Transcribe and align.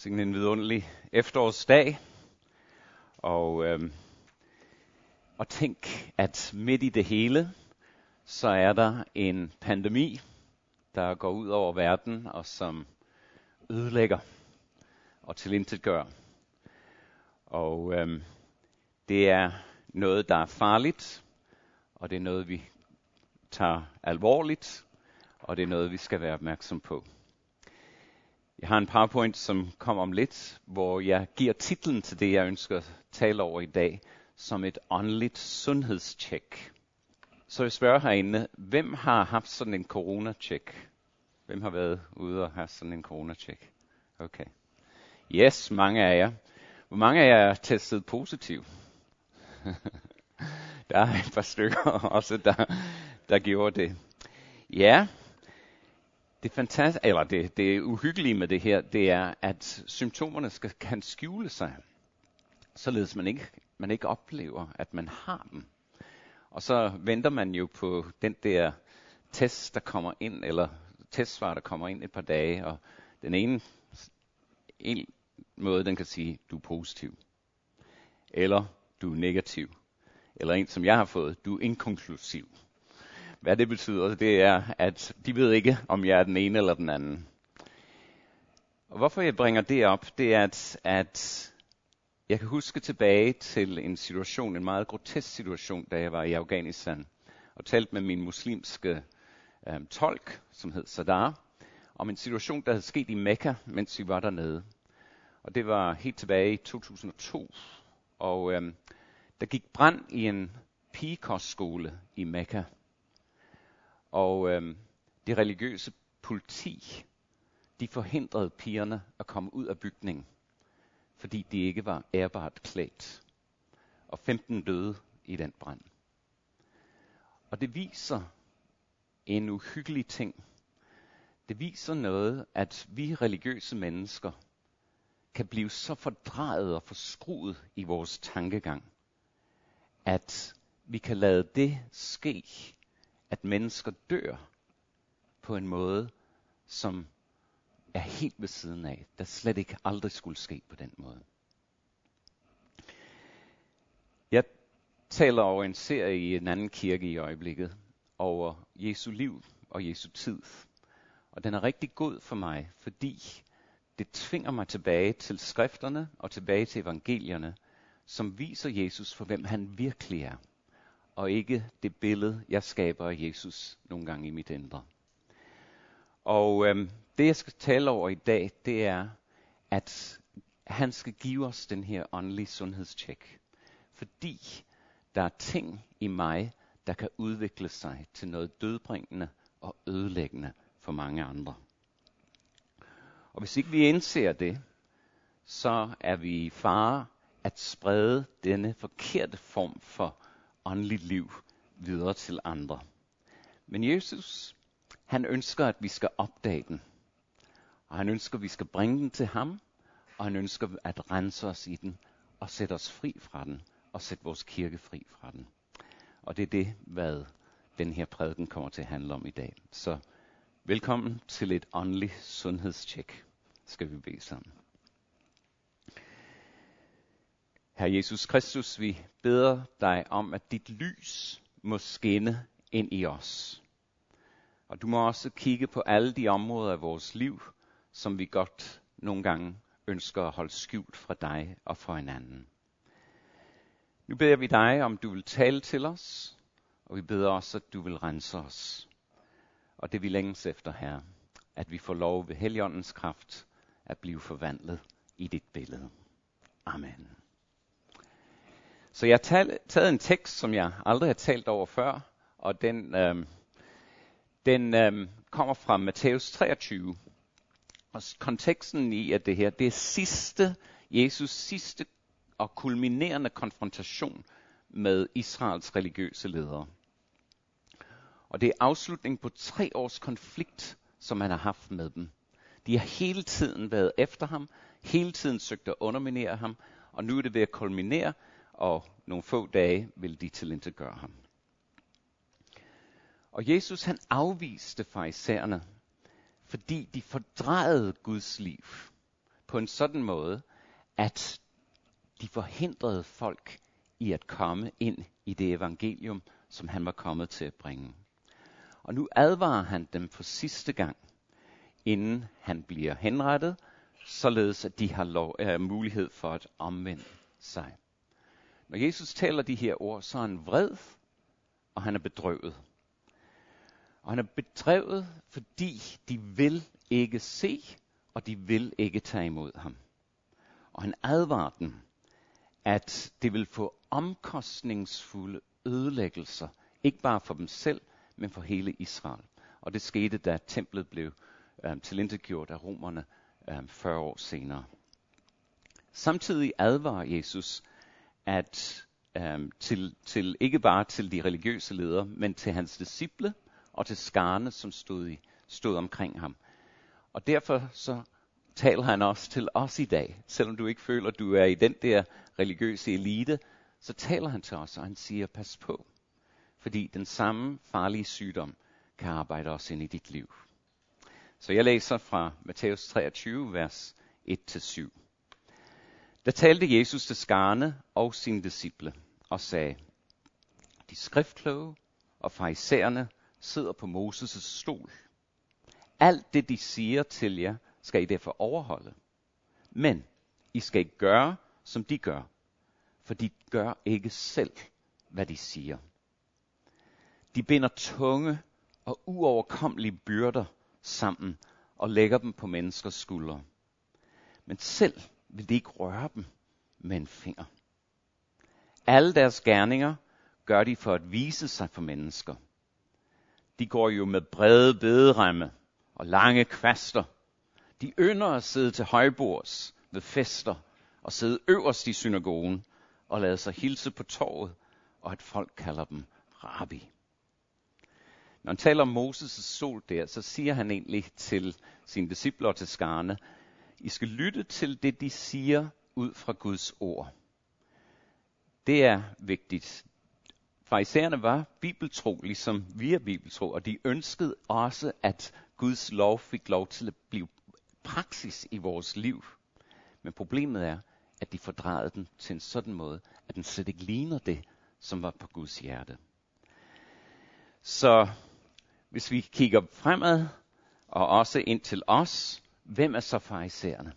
Sådan 0.00 0.20
en 0.20 0.34
vidunderlig 0.34 0.88
efterårsdag. 1.12 1.98
Og, 3.18 3.64
øhm, 3.64 3.92
og 5.38 5.48
tænk, 5.48 5.76
at 6.18 6.50
midt 6.54 6.82
i 6.82 6.88
det 6.88 7.04
hele, 7.04 7.50
så 8.24 8.48
er 8.48 8.72
der 8.72 9.04
en 9.14 9.52
pandemi, 9.60 10.20
der 10.94 11.14
går 11.14 11.30
ud 11.30 11.48
over 11.48 11.72
verden 11.72 12.26
og 12.26 12.46
som 12.46 12.86
ødelægger 13.70 14.18
og 15.22 15.36
tilintetgør. 15.36 16.04
Og 17.46 17.94
øhm, 17.94 18.22
det 19.08 19.30
er 19.30 19.50
noget, 19.88 20.28
der 20.28 20.36
er 20.36 20.46
farligt, 20.46 21.24
og 21.94 22.10
det 22.10 22.16
er 22.16 22.20
noget, 22.20 22.48
vi 22.48 22.62
tager 23.50 23.82
alvorligt, 24.02 24.84
og 25.38 25.56
det 25.56 25.62
er 25.62 25.66
noget, 25.66 25.90
vi 25.90 25.96
skal 25.96 26.20
være 26.20 26.34
opmærksom 26.34 26.80
på. 26.80 27.04
Jeg 28.60 28.68
har 28.68 28.78
en 28.78 28.86
PowerPoint, 28.86 29.36
som 29.36 29.70
kommer 29.78 30.02
om 30.02 30.12
lidt, 30.12 30.60
hvor 30.66 31.00
jeg 31.00 31.26
giver 31.36 31.52
titlen 31.52 32.02
til 32.02 32.20
det, 32.20 32.32
jeg 32.32 32.46
ønsker 32.46 32.76
at 32.76 32.92
tale 33.12 33.42
over 33.42 33.60
i 33.60 33.66
dag, 33.66 34.00
som 34.36 34.64
et 34.64 34.78
åndeligt 34.90 35.38
sundhedstjek. 35.38 36.72
Så 37.48 37.62
jeg 37.62 37.72
spørger 37.72 37.98
herinde, 37.98 38.46
hvem 38.52 38.94
har 38.94 39.24
haft 39.24 39.48
sådan 39.48 39.74
en 39.74 39.84
corona-check? 39.84 40.88
Hvem 41.46 41.62
har 41.62 41.70
været 41.70 42.00
ude 42.12 42.44
og 42.44 42.50
have 42.50 42.68
sådan 42.68 42.92
en 42.92 43.02
corona-check? 43.02 43.70
Okay. 44.18 44.44
Yes, 45.34 45.70
mange 45.70 46.04
af 46.04 46.18
jer. 46.18 46.32
Hvor 46.88 46.96
mange 46.96 47.22
af 47.22 47.28
jer 47.28 47.50
er 47.50 47.54
testet 47.54 48.06
positiv? 48.06 48.64
der 50.90 50.98
er 50.98 51.14
et 51.14 51.30
par 51.34 51.42
stykker 51.42 51.90
også, 52.16 52.36
der, 52.36 52.64
der 53.28 53.38
gjorde 53.38 53.80
det. 53.80 53.96
Ja, 54.70 55.06
det 56.42 56.52
fantastiske, 56.52 57.06
eller 57.06 57.24
det, 57.24 57.56
det 57.56 57.80
uhyggelige 57.80 58.34
med 58.34 58.48
det 58.48 58.60
her, 58.60 58.80
det 58.80 59.10
er, 59.10 59.34
at 59.42 59.84
symptomerne 59.86 60.50
skal, 60.50 60.70
kan 60.80 61.02
skjule 61.02 61.48
sig, 61.48 61.76
således 62.76 63.16
man 63.16 63.26
ikke, 63.26 63.46
man 63.78 63.90
ikke 63.90 64.08
oplever, 64.08 64.66
at 64.74 64.94
man 64.94 65.08
har 65.08 65.46
dem. 65.52 65.64
Og 66.50 66.62
så 66.62 66.92
venter 66.98 67.30
man 67.30 67.54
jo 67.54 67.68
på 67.74 68.06
den 68.22 68.36
der 68.42 68.72
test, 69.32 69.74
der 69.74 69.80
kommer 69.80 70.12
ind, 70.20 70.44
eller 70.44 70.68
testsvar, 71.10 71.54
der 71.54 71.60
kommer 71.60 71.88
ind 71.88 72.04
et 72.04 72.12
par 72.12 72.20
dage, 72.20 72.66
og 72.66 72.76
den 73.22 73.34
ene 73.34 73.60
en 74.78 75.06
måde, 75.56 75.84
den 75.84 75.96
kan 75.96 76.06
sige, 76.06 76.38
du 76.50 76.56
er 76.56 76.60
positiv, 76.60 77.18
eller 78.30 78.64
du 79.02 79.12
er 79.12 79.16
negativ, 79.16 79.74
eller 80.36 80.54
en, 80.54 80.66
som 80.66 80.84
jeg 80.84 80.96
har 80.96 81.04
fået, 81.04 81.44
du 81.44 81.58
er 81.58 81.62
inkonklusiv. 81.62 82.48
Hvad 83.40 83.56
det 83.56 83.68
betyder, 83.68 84.14
det 84.14 84.42
er, 84.42 84.62
at 84.78 85.12
de 85.26 85.36
ved 85.36 85.52
ikke, 85.52 85.78
om 85.88 86.04
jeg 86.04 86.18
er 86.18 86.24
den 86.24 86.36
ene 86.36 86.58
eller 86.58 86.74
den 86.74 86.90
anden. 86.90 87.28
Og 88.88 88.98
hvorfor 88.98 89.22
jeg 89.22 89.36
bringer 89.36 89.60
det 89.60 89.86
op, 89.86 90.18
det 90.18 90.34
er, 90.34 90.44
at, 90.44 90.80
at 90.84 91.52
jeg 92.28 92.38
kan 92.38 92.48
huske 92.48 92.80
tilbage 92.80 93.32
til 93.32 93.78
en 93.78 93.96
situation, 93.96 94.56
en 94.56 94.64
meget 94.64 94.86
grotesk 94.86 95.28
situation, 95.28 95.84
da 95.84 96.00
jeg 96.00 96.12
var 96.12 96.22
i 96.22 96.32
Afghanistan, 96.32 97.06
og 97.54 97.64
talte 97.64 97.92
med 97.92 98.00
min 98.00 98.20
muslimske 98.20 99.02
øh, 99.68 99.86
tolk, 99.90 100.40
som 100.52 100.72
hed 100.72 100.86
Sadar, 100.86 101.40
om 101.94 102.10
en 102.10 102.16
situation, 102.16 102.60
der 102.60 102.72
havde 102.72 102.82
sket 102.82 103.10
i 103.10 103.14
Mekka, 103.14 103.54
mens 103.66 103.98
vi 103.98 104.08
var 104.08 104.20
dernede. 104.20 104.64
Og 105.42 105.54
det 105.54 105.66
var 105.66 105.92
helt 105.92 106.16
tilbage 106.16 106.52
i 106.52 106.56
2002. 106.56 107.54
Og 108.18 108.52
øh, 108.52 108.62
der 109.40 109.46
gik 109.46 109.72
brand 109.72 110.00
i 110.08 110.26
en 110.26 110.50
pigekostskole 110.92 111.98
i 112.16 112.24
Mekka. 112.24 112.62
Og 114.10 114.48
øh, 114.48 114.76
det 115.26 115.38
religiøse 115.38 115.92
politi, 116.22 117.04
de 117.80 117.88
forhindrede 117.88 118.50
pigerne 118.50 119.02
at 119.18 119.26
komme 119.26 119.54
ud 119.54 119.66
af 119.66 119.78
bygningen, 119.78 120.26
fordi 121.16 121.46
de 121.52 121.58
ikke 121.58 121.84
var 121.84 122.04
ærbart 122.14 122.62
klædt. 122.62 123.22
Og 124.08 124.18
15 124.18 124.62
døde 124.62 124.94
i 125.24 125.36
den 125.36 125.52
brand. 125.60 125.80
Og 127.50 127.60
det 127.60 127.74
viser 127.74 128.22
en 129.26 129.48
uhyggelig 129.48 130.06
ting. 130.06 130.44
Det 131.48 131.60
viser 131.60 131.94
noget, 131.94 132.46
at 132.54 132.86
vi 132.90 133.14
religiøse 133.14 133.76
mennesker 133.76 134.32
kan 135.34 135.46
blive 135.46 135.70
så 135.70 135.94
fordrejet 135.94 136.74
og 136.74 136.82
forskruet 136.82 137.64
i 137.76 137.84
vores 137.84 138.18
tankegang, 138.18 138.92
at 140.04 140.54
vi 140.84 140.98
kan 140.98 141.16
lade 141.16 141.48
det 141.54 141.78
ske, 141.92 142.44
at 143.30 143.44
mennesker 143.44 143.92
dør 144.10 144.48
på 145.42 145.56
en 145.56 145.68
måde, 145.68 146.10
som 146.66 147.06
er 147.94 148.00
helt 148.00 148.34
ved 148.38 148.48
siden 148.48 148.84
af, 148.84 149.06
der 149.18 149.24
slet 149.24 149.58
ikke 149.58 149.76
aldrig 149.84 150.12
skulle 150.12 150.36
ske 150.36 150.62
på 150.68 150.76
den 150.76 150.92
måde. 150.96 151.20
Jeg 154.30 154.44
taler 155.10 155.42
over 155.42 155.64
en 155.64 155.74
serie 155.74 156.18
i 156.18 156.36
en 156.36 156.48
anden 156.48 156.68
kirke 156.68 157.10
i 157.10 157.16
øjeblikket, 157.16 157.76
over 158.18 158.54
Jesu 158.76 159.10
liv 159.10 159.42
og 159.70 159.88
Jesu 159.88 160.08
tid. 160.08 160.42
Og 161.32 161.44
den 161.44 161.54
er 161.54 161.62
rigtig 161.62 161.94
god 161.94 162.20
for 162.20 162.36
mig, 162.36 162.70
fordi 162.78 163.42
det 163.98 164.10
tvinger 164.10 164.50
mig 164.50 164.68
tilbage 164.68 165.12
til 165.12 165.38
skrifterne 165.38 166.08
og 166.18 166.30
tilbage 166.30 166.66
til 166.66 166.82
evangelierne, 166.82 167.56
som 168.04 168.38
viser 168.38 168.70
Jesus 168.70 169.14
for 169.14 169.24
hvem 169.24 169.44
han 169.44 169.78
virkelig 169.78 170.22
er 170.22 170.36
og 171.16 171.30
ikke 171.30 171.66
det 171.82 171.96
billede, 171.96 172.44
jeg 172.48 172.62
skaber 172.62 173.08
af 173.08 173.16
Jesus 173.18 173.78
nogle 173.84 174.06
gange 174.06 174.28
i 174.28 174.30
mit 174.30 174.50
indre. 174.50 174.82
Og 176.24 176.66
øhm, 176.66 176.90
det, 177.18 177.26
jeg 177.26 177.36
skal 177.36 177.52
tale 177.58 177.90
over 177.90 178.08
i 178.08 178.14
dag, 178.14 178.50
det 178.64 178.86
er, 178.86 179.08
at 179.70 180.20
han 180.66 180.92
skal 180.92 181.12
give 181.12 181.46
os 181.46 181.66
den 181.66 181.84
her 181.84 182.04
åndelige 182.12 182.46
sundhedstjek. 182.46 183.40
Fordi 183.92 184.64
der 185.14 185.22
er 185.22 185.28
ting 185.28 185.84
i 186.00 186.06
mig, 186.06 186.52
der 186.86 186.92
kan 186.92 187.08
udvikle 187.18 187.68
sig 187.68 188.06
til 188.14 188.28
noget 188.28 188.60
dødbringende 188.60 189.28
og 189.60 189.76
ødelæggende 189.86 190.52
for 190.80 190.92
mange 190.92 191.24
andre. 191.24 191.54
Og 193.32 193.38
hvis 193.38 193.56
ikke 193.56 193.70
vi 193.70 193.88
indser 193.88 194.32
det, 194.32 194.60
så 195.44 195.90
er 196.00 196.16
vi 196.16 196.44
i 196.44 196.50
fare 196.50 197.06
at 197.44 197.58
sprede 197.58 198.24
denne 198.44 198.74
forkerte 198.74 199.36
form 199.36 199.80
for 199.80 200.16
åndeligt 200.70 201.02
liv 201.02 201.32
videre 201.76 202.14
til 202.14 202.38
andre. 202.44 202.80
Men 203.66 203.84
Jesus, 203.84 204.56
han 205.04 205.24
ønsker, 205.24 205.66
at 205.66 205.76
vi 205.80 205.88
skal 205.88 206.08
opdage 206.18 206.64
den. 206.68 206.80
Og 207.88 207.96
han 207.96 208.08
ønsker, 208.08 208.38
at 208.38 208.42
vi 208.42 208.48
skal 208.48 208.66
bringe 208.66 208.98
den 208.98 209.10
til 209.10 209.26
ham. 209.26 209.60
Og 210.18 210.24
han 210.24 210.36
ønsker 210.36 210.68
at 210.84 211.10
rense 211.10 211.46
os 211.46 211.66
i 211.66 211.76
den 211.76 211.98
og 212.40 212.50
sætte 212.50 212.72
os 212.72 212.92
fri 212.92 213.16
fra 213.18 213.44
den 213.44 213.62
og 213.92 214.02
sætte 214.02 214.24
vores 214.24 214.42
kirke 214.42 214.78
fri 214.78 215.06
fra 215.08 215.30
den. 215.30 215.46
Og 216.22 216.36
det 216.36 216.42
er 216.42 216.46
det, 216.46 216.74
hvad 216.80 217.24
den 217.78 217.92
her 217.92 218.04
prædiken 218.04 218.46
kommer 218.46 218.70
til 218.70 218.82
at 218.82 218.88
handle 218.88 219.14
om 219.14 219.26
i 219.26 219.30
dag. 219.30 219.62
Så 219.72 219.98
velkommen 220.64 221.20
til 221.28 221.52
et 221.52 221.66
åndeligt 221.72 222.20
sundhedstjek, 222.20 223.24
skal 223.64 223.90
vi 223.90 223.96
bede 223.96 224.20
sammen. 224.20 224.59
Herre 227.80 227.94
Jesus 227.94 228.26
Kristus, 228.26 228.80
vi 228.80 229.00
beder 229.22 229.62
dig 229.80 230.04
om, 230.10 230.34
at 230.34 230.50
dit 230.50 230.70
lys 230.70 231.42
må 231.62 231.78
skinne 231.78 232.46
ind 232.72 232.88
i 232.92 233.06
os. 233.06 233.62
Og 234.68 234.82
du 234.82 234.86
må 234.86 235.06
også 235.06 235.30
kigge 235.30 235.66
på 235.66 235.80
alle 235.80 236.12
de 236.12 236.28
områder 236.28 236.72
af 236.72 236.80
vores 236.80 237.14
liv, 237.14 237.42
som 237.92 238.18
vi 238.18 238.26
godt 238.26 238.82
nogle 238.96 239.22
gange 239.22 239.56
ønsker 239.86 240.22
at 240.22 240.32
holde 240.32 240.50
skjult 240.50 240.96
fra 240.96 241.14
dig 241.14 241.56
og 241.64 241.76
fra 241.76 241.96
hinanden. 241.96 242.46
Nu 244.06 244.16
beder 244.16 244.36
vi 244.36 244.46
dig, 244.46 244.82
om 244.82 244.96
du 244.96 245.10
vil 245.10 245.22
tale 245.22 245.60
til 245.60 245.86
os, 245.86 246.36
og 246.84 246.96
vi 246.96 247.02
beder 247.02 247.28
også, 247.28 247.58
at 247.58 247.72
du 247.72 247.80
vil 247.80 247.96
rense 247.96 248.38
os. 248.38 248.88
Og 249.78 249.92
det 249.92 250.02
vi 250.02 250.08
længes 250.08 250.46
efter, 250.46 250.72
her, 250.72 251.00
at 251.56 251.70
vi 251.70 251.78
får 251.78 251.94
lov 251.94 252.28
ved 252.28 252.36
Helligåndens 252.36 252.92
kraft 252.92 253.46
at 253.84 253.98
blive 253.98 254.20
forvandlet 254.20 254.80
i 255.16 255.28
dit 255.28 255.44
billede. 255.52 255.90
Amen. 256.66 257.19
Så 258.92 259.06
jeg 259.06 259.18
har 259.24 259.58
taget 259.68 259.88
en 259.88 259.98
tekst, 259.98 260.38
som 260.38 260.54
jeg 260.54 260.72
aldrig 260.86 261.08
har 261.08 261.14
talt 261.14 261.48
over 261.48 261.66
før, 261.66 262.00
og 262.38 262.62
den, 262.62 262.94
øh, 262.94 263.26
den 264.46 264.74
øh, 264.74 265.08
kommer 265.30 265.54
fra 265.54 265.76
Matthæus 265.76 266.32
23. 266.32 266.96
Og 267.92 268.02
konteksten 268.18 268.92
i 268.92 269.12
at 269.12 269.26
det 269.26 269.36
her, 269.36 269.50
det 269.50 269.66
er 269.66 269.70
sidste, 269.70 270.56
Jesus 270.90 271.30
sidste 271.30 271.86
og 272.38 272.54
kulminerende 272.54 273.30
konfrontation 273.30 274.24
med 274.70 275.06
Israels 275.14 275.76
religiøse 275.76 276.28
ledere. 276.28 276.66
Og 278.28 278.40
det 278.40 278.46
er 278.46 278.52
afslutning 278.60 279.20
på 279.20 279.28
tre 279.28 279.70
års 279.74 279.98
konflikt, 279.98 280.78
som 280.98 281.20
han 281.20 281.30
har 281.30 281.38
haft 281.38 281.70
med 281.70 281.90
dem. 281.90 282.10
De 282.66 282.78
har 282.78 282.86
hele 282.86 283.22
tiden 283.22 283.70
været 283.70 283.92
efter 283.98 284.26
ham, 284.26 284.48
hele 284.82 285.12
tiden 285.12 285.40
søgt 285.40 285.68
at 285.68 285.74
underminere 285.80 286.36
ham, 286.36 286.56
og 286.92 287.04
nu 287.04 287.18
er 287.18 287.22
det 287.22 287.34
ved 287.34 287.42
at 287.42 287.52
kulminere, 287.52 288.12
og 288.60 288.84
nogle 289.06 289.22
få 289.22 289.46
dage 289.46 289.90
ville 289.96 290.16
de 290.16 290.28
tilintetgøre 290.28 290.94
ham. 290.94 291.12
Og 293.32 293.48
Jesus 293.48 293.82
han 293.82 293.98
afviste 294.10 294.84
farisæerne, 294.84 295.62
fordi 296.44 296.88
de 296.94 297.02
fordrejede 297.02 297.92
Guds 297.92 298.40
liv. 298.40 298.64
på 299.46 299.58
en 299.58 299.66
sådan 299.66 300.02
måde, 300.02 300.42
at 300.96 301.40
de 302.20 302.28
forhindrede 302.28 303.04
folk 303.04 303.58
i 304.00 304.12
at 304.12 304.26
komme 304.26 304.70
ind 304.80 304.98
i 305.26 305.34
det 305.34 305.52
evangelium, 305.52 306.22
som 306.48 306.68
han 306.68 306.84
var 306.84 306.92
kommet 306.92 307.30
til 307.30 307.44
at 307.44 307.54
bringe. 307.54 307.94
Og 308.82 308.94
nu 308.94 309.08
advarer 309.12 309.62
han 309.62 309.88
dem 309.92 310.08
for 310.08 310.22
sidste 310.22 310.72
gang, 310.72 310.96
inden 311.84 312.24
han 312.40 312.62
bliver 312.62 312.94
henrettet, 312.94 313.56
således 314.06 314.64
at 314.64 314.78
de 314.78 314.92
har 314.92 315.04
lov, 315.04 315.36
øh, 315.38 315.60
mulighed 315.60 316.10
for 316.10 316.30
at 316.32 316.48
omvende 316.58 317.04
sig. 317.38 317.76
Når 318.70 318.78
Jesus 318.78 319.14
taler 319.14 319.42
de 319.42 319.54
her 319.54 319.82
ord, 319.82 320.02
så 320.02 320.18
er 320.18 320.22
han 320.22 320.46
vred, 320.46 320.70
og 321.74 321.82
han 321.82 321.94
er 321.94 321.98
bedrøvet. 321.98 322.60
Og 324.02 324.10
han 324.10 324.18
er 324.18 324.22
bedrevet, 324.22 325.08
fordi 325.28 325.82
de 326.08 326.20
vil 326.20 326.64
ikke 326.90 327.18
se, 327.18 327.64
og 328.14 328.26
de 328.26 328.38
vil 328.38 328.72
ikke 328.78 329.00
tage 329.00 329.26
imod 329.26 329.52
ham. 329.54 329.76
Og 330.72 330.82
han 330.82 330.94
advarer 331.02 331.50
dem, 331.58 331.74
at 332.64 333.12
det 333.22 333.32
vil 333.32 333.46
få 333.46 333.74
omkostningsfulde 333.90 335.40
ødelæggelser, 335.66 336.48
ikke 336.82 336.98
bare 336.98 337.20
for 337.20 337.34
dem 337.34 337.48
selv, 337.48 337.80
men 338.16 338.30
for 338.30 338.40
hele 338.40 338.72
Israel. 338.72 339.22
Og 339.60 339.74
det 339.74 339.82
skete, 339.82 340.18
da 340.18 340.38
templet 340.46 340.88
blev 340.88 341.12
øh, 341.64 341.80
tilintetgjort 341.80 342.50
af 342.50 342.64
romerne 342.64 343.04
øh, 343.48 343.68
40 343.68 343.98
år 343.98 344.16
senere. 344.16 344.64
Samtidig 345.92 346.52
advarer 346.58 347.04
Jesus 347.04 347.62
at 348.26 348.86
øhm, 349.16 349.50
til, 349.60 349.94
til 350.06 350.36
ikke 350.40 350.58
bare 350.58 350.84
til 350.84 351.12
de 351.12 351.22
religiøse 351.22 351.74
ledere, 351.74 352.06
men 352.06 352.34
til 352.34 352.52
hans 352.52 352.76
disciple 352.76 353.34
og 353.72 353.86
til 353.86 353.96
skarne, 353.96 354.50
som 354.50 354.72
stod, 354.72 355.08
i, 355.08 355.20
stod 355.46 355.76
omkring 355.76 356.20
ham. 356.20 356.36
Og 357.12 357.26
derfor 357.26 357.68
så 357.72 358.02
taler 358.54 358.82
han 358.82 359.02
også 359.02 359.30
til 359.30 359.48
os 359.54 359.78
i 359.78 359.84
dag. 359.84 360.22
Selvom 360.26 360.56
du 360.56 360.66
ikke 360.66 360.80
føler, 360.80 361.08
at 361.08 361.18
du 361.18 361.34
er 361.34 361.44
i 361.44 361.54
den 361.54 361.74
der 361.82 362.02
religiøse 362.38 362.94
elite, 362.94 363.38
så 363.80 363.92
taler 363.92 364.28
han 364.28 364.42
til 364.42 364.56
os, 364.56 364.78
og 364.78 364.84
han 364.84 364.96
siger, 364.96 365.26
pas 365.26 365.56
på. 365.56 365.86
Fordi 366.58 366.90
den 366.94 367.06
samme 367.06 367.58
farlige 367.64 368.04
sygdom 368.04 368.56
kan 368.98 369.10
arbejde 369.10 369.50
også 369.50 369.74
ind 369.74 369.82
i 369.82 369.86
dit 369.86 370.10
liv. 370.10 370.34
Så 371.38 371.52
jeg 371.52 371.64
læser 371.64 371.98
fra 371.98 372.32
Matthæus 372.42 372.88
23, 372.88 373.52
vers 373.52 373.94
1-7. 374.28 374.88
Der 376.26 376.32
talte 376.32 376.78
Jesus 376.78 377.06
til 377.06 377.16
skarne 377.16 377.80
og 377.94 378.14
sine 378.14 378.42
disciple 378.42 378.92
og 379.28 379.40
sagde, 379.40 379.76
De 380.90 380.96
skriftkloge 380.96 381.76
og 382.20 382.32
farisæerne 382.32 383.08
sidder 383.40 383.72
på 383.72 383.86
Moses' 383.86 384.40
stol. 384.40 384.90
Alt 386.00 386.34
det, 386.34 386.48
de 386.48 386.56
siger 386.56 387.02
til 387.02 387.36
jer, 387.36 387.56
skal 387.82 388.02
I 388.02 388.04
derfor 388.04 388.36
overholde. 388.38 388.94
Men 389.70 390.04
I 390.54 390.60
skal 390.60 390.78
ikke 390.78 390.98
gøre, 390.98 391.36
som 391.64 391.84
de 391.84 391.98
gør, 391.98 392.22
for 393.02 393.14
de 393.14 393.30
gør 393.50 393.74
ikke 393.84 394.10
selv, 394.10 394.52
hvad 395.08 395.26
de 395.26 395.36
siger. 395.36 395.78
De 397.34 397.42
binder 397.42 397.68
tunge 397.76 398.38
og 398.84 399.00
uoverkommelige 399.06 399.92
byrder 399.92 400.44
sammen 400.82 401.38
og 401.76 401.90
lægger 401.90 402.18
dem 402.18 402.32
på 402.32 402.46
menneskers 402.46 402.94
skuldre. 402.94 403.42
Men 404.46 404.58
selv 404.58 405.00
vil 405.32 405.48
de 405.48 405.54
ikke 405.54 405.70
røre 405.70 406.08
dem 406.14 406.24
med 406.78 406.96
en 406.96 407.06
finger. 407.06 407.44
Alle 408.86 409.14
deres 409.14 409.40
gerninger 409.40 409.94
gør 410.44 410.64
de 410.64 410.76
for 410.76 410.94
at 410.94 411.12
vise 411.12 411.48
sig 411.48 411.70
for 411.70 411.80
mennesker. 411.80 412.34
De 413.58 413.66
går 413.66 413.88
jo 413.88 414.04
med 414.04 414.20
brede 414.20 414.74
bederemme 414.74 415.50
og 415.94 416.06
lange 416.06 416.44
kvaster. 416.44 417.02
De 417.80 417.92
ynder 417.98 418.26
at 418.26 418.42
sidde 418.42 418.70
til 418.70 418.84
højbords 418.84 419.74
ved 419.90 420.00
fester 420.00 420.54
og 421.02 421.12
sidde 421.12 421.38
øverst 421.48 421.86
i 421.86 421.92
synagogen 421.92 422.64
og 423.08 423.20
lade 423.20 423.36
sig 423.36 423.54
hilse 423.54 423.90
på 423.90 424.02
torvet, 424.02 424.54
og 425.02 425.12
at 425.12 425.22
folk 425.22 425.52
kalder 425.56 425.84
dem 425.84 426.04
rabbi. 426.44 426.90
Når 428.42 428.50
han 428.50 428.56
taler 428.56 428.82
om 428.82 428.96
Moses' 428.96 429.42
sol 429.42 429.82
der, 429.88 430.06
så 430.06 430.22
siger 430.22 430.54
han 430.54 430.70
egentlig 430.70 431.04
til 431.16 431.56
sine 431.86 432.08
disciple 432.08 432.48
og 432.48 432.56
til 432.56 432.66
skarne, 432.66 433.16
i 433.80 433.88
skal 433.88 434.08
lytte 434.08 434.42
til 434.42 434.82
det, 434.82 435.00
de 435.00 435.10
siger 435.10 435.68
ud 435.94 436.14
fra 436.14 436.32
Guds 436.32 436.74
ord. 436.80 437.12
Det 438.66 438.84
er 438.84 439.02
vigtigt. 439.18 439.84
Farisæerne 440.62 441.22
var 441.22 441.44
bibeltro, 441.60 442.20
ligesom 442.22 442.64
vi 442.74 442.94
er 442.94 442.98
bibeltro, 442.98 443.50
og 443.50 443.66
de 443.66 443.78
ønskede 443.84 444.34
også, 444.48 444.92
at 445.02 445.32
Guds 445.56 445.92
lov 445.92 446.18
fik 446.18 446.48
lov 446.48 446.66
til 446.66 446.86
at 446.86 446.94
blive 447.10 447.28
praksis 447.82 448.46
i 448.50 448.58
vores 448.58 448.96
liv. 448.96 449.24
Men 450.02 450.12
problemet 450.12 450.66
er, 450.66 450.78
at 451.20 451.32
de 451.32 451.38
fordrejede 451.38 451.90
den 451.94 452.08
til 452.18 452.34
en 452.34 452.40
sådan 452.40 452.72
måde, 452.72 453.00
at 453.28 453.34
den 453.34 453.44
slet 453.44 453.68
ikke 453.68 453.82
ligner 453.82 454.18
det, 454.18 454.44
som 454.80 455.02
var 455.02 455.10
på 455.10 455.26
Guds 455.26 455.58
hjerte. 455.58 455.98
Så 457.62 458.08
hvis 458.90 459.10
vi 459.10 459.20
kigger 459.20 459.62
fremad, 459.72 460.26
og 460.88 461.08
også 461.08 461.42
ind 461.46 461.60
til 461.60 461.82
os, 461.86 462.42
hvem 462.70 462.94
er 462.94 463.00
så 463.00 463.18
farisæerne? 463.18 463.92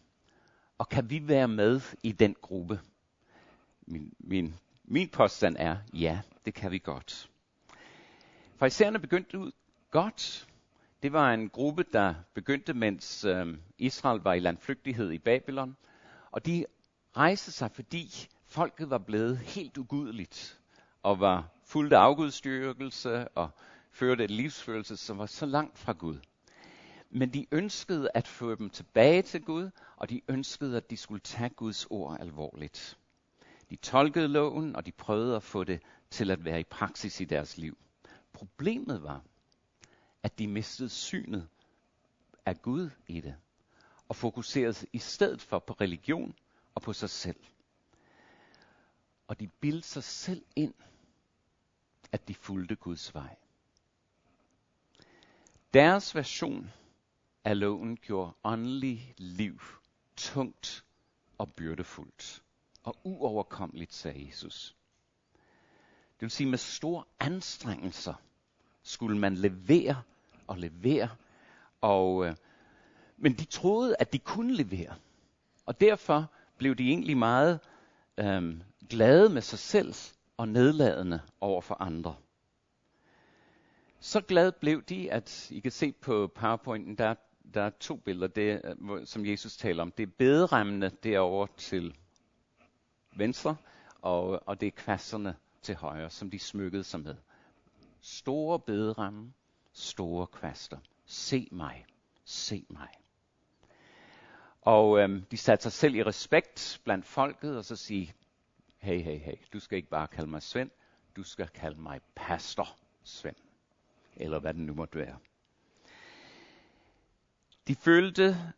Og 0.77 0.89
kan 0.89 1.09
vi 1.09 1.27
være 1.27 1.47
med 1.47 1.81
i 2.03 2.11
den 2.11 2.35
gruppe? 2.41 2.79
Min, 3.87 4.13
min, 4.19 4.55
min 4.83 5.09
påstand 5.09 5.55
er, 5.59 5.77
ja, 5.93 6.21
det 6.45 6.53
kan 6.53 6.71
vi 6.71 6.77
godt. 6.77 7.29
Farisæerne 8.57 8.99
begyndte 8.99 9.39
ud 9.39 9.51
godt. 9.91 10.47
Det 11.03 11.13
var 11.13 11.33
en 11.33 11.49
gruppe, 11.49 11.83
der 11.93 12.13
begyndte, 12.33 12.73
mens 12.73 13.25
øh, 13.25 13.57
Israel 13.77 14.21
var 14.21 14.33
i 14.33 14.39
landflygtighed 14.39 15.11
i 15.11 15.19
Babylon. 15.19 15.77
Og 16.31 16.45
de 16.45 16.65
rejste 17.17 17.51
sig, 17.51 17.71
fordi 17.71 18.27
folket 18.47 18.89
var 18.89 18.97
blevet 18.97 19.37
helt 19.37 19.77
ugudeligt 19.77 20.59
og 21.03 21.19
var 21.19 21.49
fuldt 21.65 21.93
af 21.93 21.99
afgudstyrkelse 21.99 23.27
og 23.27 23.49
førte 23.91 24.23
et 24.23 24.31
livsførelse, 24.31 24.97
som 24.97 25.17
var 25.17 25.25
så 25.25 25.45
langt 25.45 25.77
fra 25.77 25.93
Gud. 25.93 26.17
Men 27.15 27.33
de 27.33 27.47
ønskede 27.51 28.09
at 28.13 28.27
føre 28.27 28.55
dem 28.55 28.69
tilbage 28.69 29.21
til 29.21 29.43
Gud, 29.45 29.69
og 29.95 30.09
de 30.09 30.21
ønskede, 30.27 30.77
at 30.77 30.89
de 30.89 30.97
skulle 30.97 31.19
tage 31.19 31.49
Guds 31.49 31.85
ord 31.85 32.17
alvorligt. 32.19 32.97
De 33.69 33.75
tolkede 33.75 34.27
loven, 34.27 34.75
og 34.75 34.85
de 34.85 34.91
prøvede 34.91 35.35
at 35.35 35.43
få 35.43 35.63
det 35.63 35.81
til 36.09 36.31
at 36.31 36.45
være 36.45 36.59
i 36.59 36.63
praksis 36.63 37.19
i 37.19 37.25
deres 37.25 37.57
liv. 37.57 37.77
Problemet 38.33 39.03
var, 39.03 39.23
at 40.23 40.39
de 40.39 40.47
mistede 40.47 40.89
synet 40.89 41.47
af 42.45 42.61
Gud 42.61 42.89
i 43.07 43.21
det, 43.21 43.35
og 44.09 44.15
fokuserede 44.15 44.87
i 44.93 44.99
stedet 44.99 45.41
for 45.41 45.59
på 45.59 45.73
religion 45.73 46.35
og 46.75 46.81
på 46.81 46.93
sig 46.93 47.09
selv. 47.09 47.39
Og 49.27 49.39
de 49.39 49.47
bildte 49.47 49.87
sig 49.87 50.03
selv 50.03 50.45
ind, 50.55 50.73
at 52.11 52.27
de 52.27 52.35
fulgte 52.35 52.75
Guds 52.75 53.13
vej. 53.13 53.35
Deres 55.73 56.15
version 56.15 56.71
af 57.45 57.59
loven 57.59 57.97
gjorde 57.97 58.31
åndelig 58.43 59.13
liv 59.17 59.59
tungt 60.17 60.85
og 61.37 61.53
byrdefuldt 61.53 62.43
og 62.83 62.95
uoverkommeligt, 63.03 63.93
sagde 63.93 64.25
Jesus. 64.27 64.75
Det 66.13 66.21
vil 66.21 66.31
sige, 66.31 66.49
med 66.49 66.57
store 66.57 67.03
anstrengelser 67.19 68.13
skulle 68.83 69.19
man 69.19 69.35
levere 69.35 70.01
og 70.47 70.57
levere. 70.57 71.09
Og, 71.81 72.25
øh, 72.25 72.35
men 73.17 73.33
de 73.33 73.45
troede, 73.45 73.95
at 73.99 74.13
de 74.13 74.19
kunne 74.19 74.53
levere. 74.53 74.95
Og 75.65 75.81
derfor 75.81 76.31
blev 76.57 76.75
de 76.75 76.87
egentlig 76.87 77.17
meget 77.17 77.59
øh, 78.17 78.61
glade 78.89 79.29
med 79.29 79.41
sig 79.41 79.59
selv 79.59 79.93
og 80.37 80.47
nedladende 80.47 81.21
over 81.41 81.61
for 81.61 81.75
andre. 81.81 82.15
Så 83.99 84.21
glad 84.21 84.51
blev 84.51 84.83
de, 84.83 85.11
at 85.11 85.51
I 85.51 85.59
kan 85.59 85.71
se 85.71 85.91
på 85.91 86.31
PowerPointen, 86.35 86.97
der, 86.97 87.15
der 87.53 87.61
er 87.61 87.69
to 87.69 87.95
billeder, 87.95 88.27
det, 88.27 88.61
øh, 88.63 89.05
som 89.05 89.25
Jesus 89.25 89.57
taler 89.57 89.81
om. 89.81 89.91
Det 89.91 90.03
er 90.03 90.11
bederemmene 90.17 90.91
derovre 91.03 91.47
til 91.57 91.95
venstre, 93.15 93.55
og, 94.01 94.47
og 94.47 94.61
det 94.61 94.67
er 94.67 94.71
kvasterne 94.71 95.35
til 95.61 95.75
højre, 95.75 96.09
som 96.09 96.29
de 96.29 96.39
smykkede 96.39 96.83
sig 96.83 96.99
med. 96.99 97.15
Store 98.01 98.59
bederemme, 98.59 99.33
store 99.73 100.27
kvaster. 100.27 100.77
Se 101.05 101.47
mig, 101.51 101.85
se 102.25 102.65
mig. 102.69 102.89
Og 104.61 104.99
øhm, 104.99 105.21
de 105.31 105.37
satte 105.37 105.63
sig 105.63 105.71
selv 105.71 105.95
i 105.95 106.03
respekt 106.03 106.81
blandt 106.83 107.05
folket, 107.05 107.57
og 107.57 107.65
så 107.65 107.75
sige, 107.75 108.13
hey, 108.77 109.01
hey, 109.01 109.19
hey, 109.19 109.35
du 109.53 109.59
skal 109.59 109.75
ikke 109.75 109.89
bare 109.89 110.07
kalde 110.07 110.29
mig 110.29 110.41
Svend, 110.41 110.69
du 111.15 111.23
skal 111.23 111.47
kalde 111.47 111.81
mig 111.81 112.01
Pastor 112.15 112.67
Svend 113.03 113.35
eller 114.15 114.39
hvad 114.39 114.53
det 114.53 114.61
nu 114.61 114.73
måtte 114.73 114.99
være. 114.99 115.17
De 117.67 117.75
følte, 117.75 118.53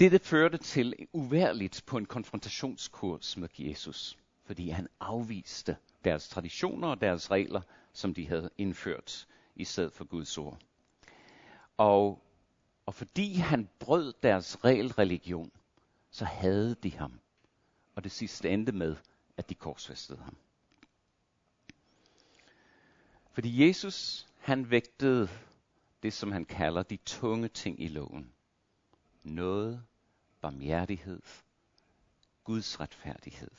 dette 0.00 0.18
førte 0.18 0.58
til 0.58 1.06
uværligt 1.12 1.82
på 1.86 1.96
en 1.96 2.06
konfrontationskurs 2.06 3.36
med 3.36 3.48
Jesus, 3.58 4.18
fordi 4.44 4.68
han 4.68 4.88
afviste 5.00 5.76
deres 6.04 6.28
traditioner 6.28 6.88
og 6.88 7.00
deres 7.00 7.30
regler, 7.30 7.60
som 7.92 8.14
de 8.14 8.28
havde 8.28 8.50
indført 8.58 9.26
i 9.54 9.64
stedet 9.64 9.92
for 9.92 10.04
Guds 10.04 10.38
ord. 10.38 10.58
Og, 11.76 12.22
Og 12.86 12.94
fordi 12.94 13.34
han 13.34 13.68
brød 13.78 14.12
deres 14.22 14.64
regelreligion, 14.64 15.52
så 16.10 16.24
havde 16.24 16.74
de 16.74 16.96
ham. 16.96 17.20
Og 17.94 18.04
det 18.04 18.12
sidste 18.12 18.50
endte 18.50 18.72
med, 18.72 18.96
at 19.36 19.50
de 19.50 19.54
korsfæstede 19.54 20.18
ham. 20.18 20.36
Fordi 23.32 23.68
Jesus, 23.68 24.26
han 24.38 24.70
vægtede 24.70 25.28
det, 26.02 26.12
som 26.12 26.32
han 26.32 26.44
kalder 26.44 26.82
de 26.82 26.96
tunge 26.96 27.48
ting 27.48 27.82
i 27.82 27.88
loven. 27.88 28.32
Noget, 29.22 29.82
barmhjertighed, 30.40 31.20
Guds 32.44 32.80
retfærdighed, 32.80 33.50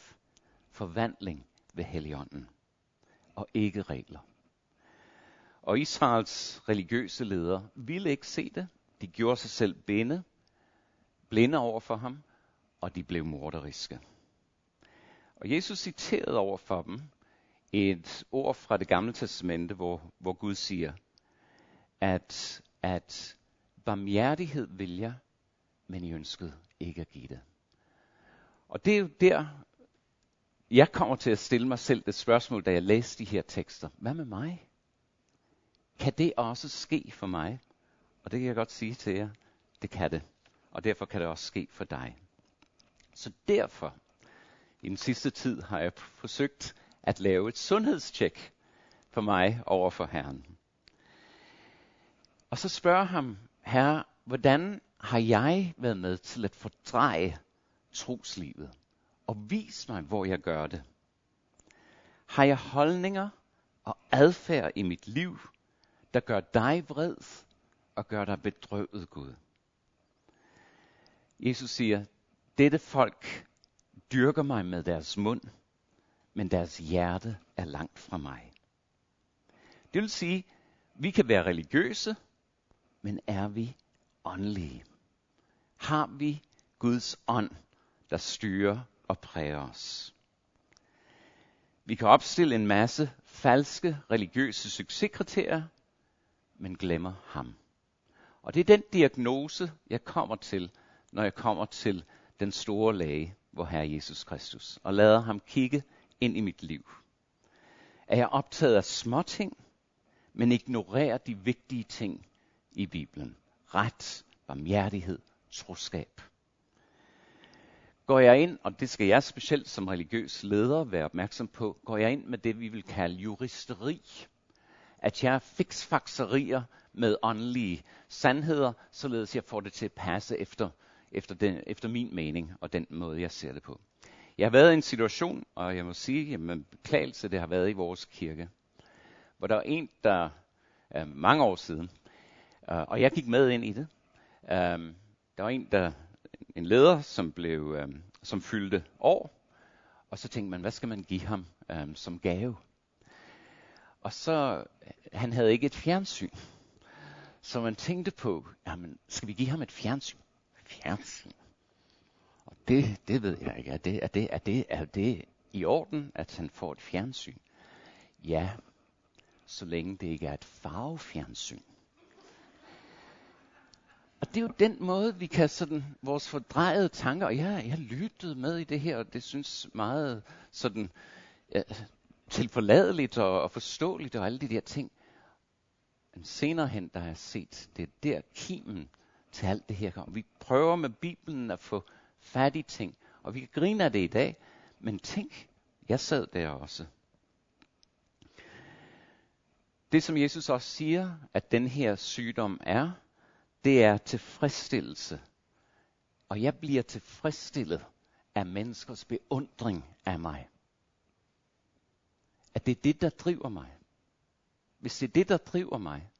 forvandling 0.71 1.45
ved 1.73 1.83
Helligånden 1.83 2.49
og 3.35 3.47
ikke 3.53 3.81
regler. 3.81 4.19
Og 5.61 5.79
Israels 5.79 6.61
religiøse 6.69 7.23
ledere 7.23 7.69
ville 7.75 8.09
ikke 8.09 8.27
se 8.27 8.49
det. 8.49 8.67
De 9.01 9.07
gjorde 9.07 9.37
sig 9.37 9.49
selv 9.49 9.73
binde, 9.73 10.23
blinde 11.29 11.57
over 11.57 11.79
for 11.79 11.95
ham, 11.95 12.23
og 12.81 12.95
de 12.95 13.03
blev 13.03 13.25
morderiske. 13.25 13.99
Og 15.35 15.51
Jesus 15.51 15.79
citerede 15.79 16.37
over 16.37 16.57
for 16.57 16.81
dem 16.81 17.01
et 17.71 18.23
ord 18.31 18.55
fra 18.55 18.77
det 18.77 18.87
gamle 18.87 19.13
testamente, 19.13 19.75
hvor, 19.75 20.01
hvor 20.17 20.33
Gud 20.33 20.55
siger, 20.55 20.93
at, 22.01 22.61
at 22.83 23.37
barmhjertighed 23.85 24.67
vil 24.71 24.97
jeg, 24.97 25.13
men 25.87 26.03
I 26.03 26.11
ønskede 26.11 26.53
ikke 26.79 27.01
at 27.01 27.09
give 27.09 27.27
det. 27.27 27.39
Og 28.69 28.85
det 28.85 28.93
er 28.93 28.99
jo 28.99 29.07
der, 29.21 29.45
jeg 30.71 30.91
kommer 30.91 31.15
til 31.15 31.31
at 31.31 31.39
stille 31.39 31.67
mig 31.67 31.79
selv 31.79 32.03
det 32.05 32.15
spørgsmål, 32.15 32.63
da 32.63 32.71
jeg 32.71 32.83
læste 32.83 33.25
de 33.25 33.29
her 33.29 33.41
tekster. 33.41 33.89
Hvad 33.97 34.13
med 34.13 34.25
mig? 34.25 34.69
Kan 35.99 36.13
det 36.17 36.33
også 36.37 36.69
ske 36.69 37.11
for 37.13 37.27
mig? 37.27 37.59
Og 38.23 38.31
det 38.31 38.39
kan 38.39 38.47
jeg 38.47 38.55
godt 38.55 38.71
sige 38.71 38.93
til 38.93 39.13
jer, 39.15 39.29
det 39.81 39.89
kan 39.89 40.11
det. 40.11 40.21
Og 40.71 40.83
derfor 40.83 41.05
kan 41.05 41.21
det 41.21 41.29
også 41.29 41.45
ske 41.45 41.67
for 41.71 41.83
dig. 41.83 42.17
Så 43.13 43.31
derfor, 43.47 43.95
i 44.81 44.89
den 44.89 44.97
sidste 44.97 45.29
tid, 45.29 45.61
har 45.61 45.79
jeg 45.79 45.93
forsøgt 45.95 46.75
at 47.03 47.19
lave 47.19 47.49
et 47.49 47.57
sundhedstjek 47.57 48.53
for 49.09 49.21
mig 49.21 49.61
over 49.65 49.89
for 49.89 50.05
Herren. 50.05 50.45
Og 52.49 52.57
så 52.57 52.69
spørger 52.69 53.03
ham, 53.03 53.37
Herre, 53.61 54.03
hvordan 54.25 54.81
har 54.97 55.19
jeg 55.19 55.73
været 55.77 55.97
med 55.97 56.17
til 56.17 56.45
at 56.45 56.55
fordreje 56.55 57.37
troslivet? 57.91 58.71
Og 59.27 59.49
vis 59.49 59.89
mig, 59.89 60.01
hvor 60.01 60.25
jeg 60.25 60.39
gør 60.39 60.67
det. 60.67 60.83
Har 62.25 62.43
jeg 62.43 62.57
holdninger 62.57 63.29
og 63.83 63.97
adfærd 64.11 64.71
i 64.75 64.83
mit 64.83 65.07
liv, 65.07 65.39
der 66.13 66.19
gør 66.19 66.39
dig 66.39 66.89
vred 66.89 67.15
og 67.95 68.07
gør 68.07 68.25
dig 68.25 68.41
bedrøvet, 68.41 69.09
Gud? 69.09 69.33
Jesus 71.39 71.69
siger, 71.69 72.05
dette 72.57 72.79
folk 72.79 73.47
dyrker 74.11 74.43
mig 74.43 74.65
med 74.65 74.83
deres 74.83 75.17
mund, 75.17 75.41
men 76.33 76.51
deres 76.51 76.77
hjerte 76.77 77.37
er 77.57 77.65
langt 77.65 77.99
fra 77.99 78.17
mig. 78.17 78.51
Det 79.93 80.01
vil 80.01 80.09
sige, 80.09 80.45
vi 80.95 81.11
kan 81.11 81.27
være 81.27 81.43
religiøse, 81.43 82.15
men 83.01 83.19
er 83.27 83.47
vi 83.47 83.75
åndelige? 84.25 84.83
Har 85.77 86.07
vi 86.07 86.41
Guds 86.79 87.17
ånd, 87.27 87.51
der 88.09 88.17
styrer 88.17 88.79
og 89.07 89.19
præger 89.19 89.69
os? 89.69 90.15
Vi 91.85 91.95
kan 91.95 92.07
opstille 92.07 92.55
en 92.55 92.67
masse 92.67 93.11
falske 93.25 93.97
religiøse 94.11 94.69
succeskriterier, 94.69 95.63
men 96.55 96.77
glemmer 96.77 97.13
ham. 97.25 97.55
Og 98.41 98.53
det 98.53 98.59
er 98.59 98.77
den 98.77 98.83
diagnose, 98.93 99.71
jeg 99.89 100.03
kommer 100.03 100.35
til, 100.35 100.71
når 101.11 101.23
jeg 101.23 101.35
kommer 101.35 101.65
til 101.65 102.03
den 102.39 102.51
store 102.51 102.97
læge, 102.97 103.35
hvor 103.51 103.65
Herre 103.65 103.91
Jesus 103.91 104.23
Kristus, 104.23 104.79
og 104.83 104.93
lader 104.93 105.19
ham 105.19 105.39
kigge 105.39 105.83
ind 106.21 106.37
i 106.37 106.41
mit 106.41 106.63
liv. 106.63 106.89
Er 108.07 108.17
jeg 108.17 108.27
optaget 108.27 108.75
af 108.75 108.83
småting, 108.83 109.57
men 110.33 110.51
ignorerer 110.51 111.17
de 111.17 111.37
vigtige 111.37 111.83
ting 111.83 112.28
i 112.71 112.85
Bibelen? 112.85 113.35
Ret, 113.65 114.25
barmhjertighed, 114.47 115.19
troskab. 115.51 116.21
Går 118.05 118.19
jeg 118.19 118.41
ind, 118.41 118.57
og 118.63 118.79
det 118.79 118.89
skal 118.89 119.07
jeg 119.07 119.23
specielt 119.23 119.69
som 119.69 119.87
religiøs 119.87 120.43
leder 120.43 120.83
være 120.83 121.05
opmærksom 121.05 121.47
på, 121.47 121.77
går 121.85 121.97
jeg 121.97 122.11
ind 122.11 122.25
med 122.25 122.37
det, 122.37 122.59
vi 122.59 122.67
vil 122.67 122.83
kalde 122.83 123.15
juristeri. 123.15 124.01
At 124.97 125.23
jeg 125.23 125.41
fiksfakserier 125.41 126.63
med 126.93 127.15
åndelige 127.23 127.83
sandheder, 128.07 128.73
således 128.91 129.35
jeg 129.35 129.43
får 129.43 129.59
det 129.59 129.73
til 129.73 129.85
at 129.85 129.93
passe 129.93 130.37
efter, 130.37 130.69
efter, 131.11 131.35
den, 131.35 131.63
efter 131.67 131.89
min 131.89 132.15
mening 132.15 132.51
og 132.61 132.73
den 132.73 132.87
måde, 132.89 133.21
jeg 133.21 133.31
ser 133.31 133.53
det 133.53 133.63
på. 133.63 133.81
Jeg 134.37 134.45
har 134.45 134.51
været 134.51 134.71
i 134.71 134.73
en 134.73 134.81
situation, 134.81 135.45
og 135.55 135.75
jeg 135.75 135.85
må 135.85 135.93
sige, 135.93 136.33
at 136.33 136.39
med 136.39 136.57
beklagelse, 136.71 137.29
det 137.29 137.39
har 137.39 137.47
været 137.47 137.69
i 137.69 137.73
vores 137.73 138.05
kirke, 138.05 138.49
hvor 139.37 139.47
der 139.47 139.55
var 139.55 139.61
en, 139.61 139.89
der 140.03 140.29
øh, 140.95 141.07
mange 141.07 141.43
år 141.43 141.55
siden, 141.55 141.89
øh, 142.71 142.81
og 142.87 143.01
jeg 143.01 143.11
gik 143.11 143.27
med 143.27 143.49
ind 143.49 143.65
i 143.65 143.73
det. 143.73 143.87
Um, 144.41 144.95
der 145.37 145.43
var 145.43 145.49
en, 145.49 145.67
der, 145.71 145.91
en 146.55 146.65
leder, 146.65 147.01
som 147.01 147.31
blev, 147.31 147.61
um, 147.83 148.03
som 148.23 148.41
fyldte 148.41 148.83
år, 148.99 149.39
og 150.09 150.19
så 150.19 150.27
tænkte 150.27 150.49
man, 150.49 150.61
hvad 150.61 150.71
skal 150.71 150.89
man 150.89 151.03
give 151.03 151.21
ham 151.21 151.45
um, 151.83 151.95
som 151.95 152.19
gave? 152.19 152.55
Og 154.01 154.13
så, 154.13 154.63
øh, 154.85 154.91
han 155.13 155.33
havde 155.33 155.51
ikke 155.51 155.65
et 155.65 155.75
fjernsyn. 155.75 156.29
Så 157.41 157.61
man 157.61 157.75
tænkte 157.75 158.11
på, 158.11 158.45
jamen, 158.67 158.97
skal 159.07 159.27
vi 159.27 159.33
give 159.33 159.49
ham 159.49 159.61
et 159.61 159.71
fjernsyn? 159.71 160.19
Fjernsyn? 160.65 161.31
Og 162.45 162.55
det, 162.67 163.07
det 163.07 163.21
ved 163.21 163.37
jeg 163.41 163.57
ikke. 163.57 163.71
Er 163.71 163.77
det, 163.77 164.03
er, 164.03 164.07
det, 164.07 164.27
er, 164.29 164.37
det, 164.37 164.65
er 164.69 164.85
det 164.85 165.25
i 165.53 165.65
orden, 165.65 166.11
at 166.15 166.35
han 166.37 166.49
får 166.49 166.71
et 166.71 166.81
fjernsyn? 166.81 167.37
Ja, 168.23 168.49
så 169.45 169.65
længe 169.65 169.97
det 169.97 170.07
ikke 170.07 170.27
er 170.27 170.33
et 170.33 170.45
farvefjernsyn. 170.45 171.61
Og 174.21 174.27
det 174.27 174.37
er 174.37 174.41
jo 174.41 174.53
den 174.59 174.77
måde, 174.79 175.15
vi 175.15 175.27
kan 175.27 175.49
sådan, 175.49 175.83
vores 176.01 176.29
fordrejede 176.29 176.89
tanker, 176.89 177.27
og 177.27 177.37
jeg, 177.37 177.65
jeg 177.67 177.77
lyttede 177.77 178.35
med 178.35 178.57
i 178.57 178.63
det 178.63 178.79
her, 178.79 178.97
og 178.97 179.13
det 179.13 179.23
synes 179.23 179.67
meget 179.73 180.23
sådan 180.51 180.91
ja, 181.55 181.61
tilforladeligt 182.29 183.17
og, 183.17 183.41
og 183.41 183.51
forståeligt 183.51 184.15
og 184.15 184.25
alle 184.25 184.39
de 184.39 184.47
der 184.47 184.59
ting. 184.59 184.91
Men 186.15 186.25
senere 186.25 186.67
hen, 186.67 186.91
der 186.93 186.99
har 186.99 187.07
jeg 187.07 187.17
set, 187.17 187.69
det 187.75 187.83
er 187.83 187.91
der 188.03 188.21
kimen 188.35 188.89
til 189.31 189.45
alt 189.45 189.69
det 189.69 189.75
her 189.75 189.91
kommer. 189.91 190.13
Vi 190.13 190.25
prøver 190.39 190.75
med 190.75 190.89
Bibelen 190.89 191.51
at 191.51 191.59
få 191.59 191.85
fat 192.19 192.55
i 192.55 192.61
ting, 192.61 192.97
og 193.23 193.35
vi 193.35 193.49
griner 193.53 193.85
af 193.85 193.91
det 193.91 193.99
i 193.99 194.07
dag, 194.07 194.37
men 194.79 194.99
tænk, 194.99 195.49
jeg 195.89 195.99
sad 195.99 196.27
der 196.27 196.49
også. 196.49 196.85
Det 199.91 200.03
som 200.03 200.17
Jesus 200.17 200.49
også 200.49 200.69
siger, 200.69 201.11
at 201.33 201.51
den 201.51 201.67
her 201.67 201.95
sygdom 201.95 202.59
er, 202.63 202.91
det 203.63 203.83
er 203.83 203.97
tilfredsstillelse. 203.97 205.21
Og 206.29 206.41
jeg 206.41 206.57
bliver 206.57 206.81
tilfredsstillet 206.81 207.85
af 208.35 208.45
menneskers 208.45 209.05
beundring 209.05 209.85
af 210.05 210.19
mig. 210.19 210.49
At 212.53 212.65
det 212.65 212.77
er 212.77 212.81
det, 212.81 213.01
der 213.01 213.09
driver 213.09 213.49
mig. 213.49 213.77
Hvis 214.79 214.99
det 214.99 215.07
er 215.07 215.13
det, 215.13 215.29
der 215.29 215.37
driver 215.37 215.77
mig, 215.77 216.11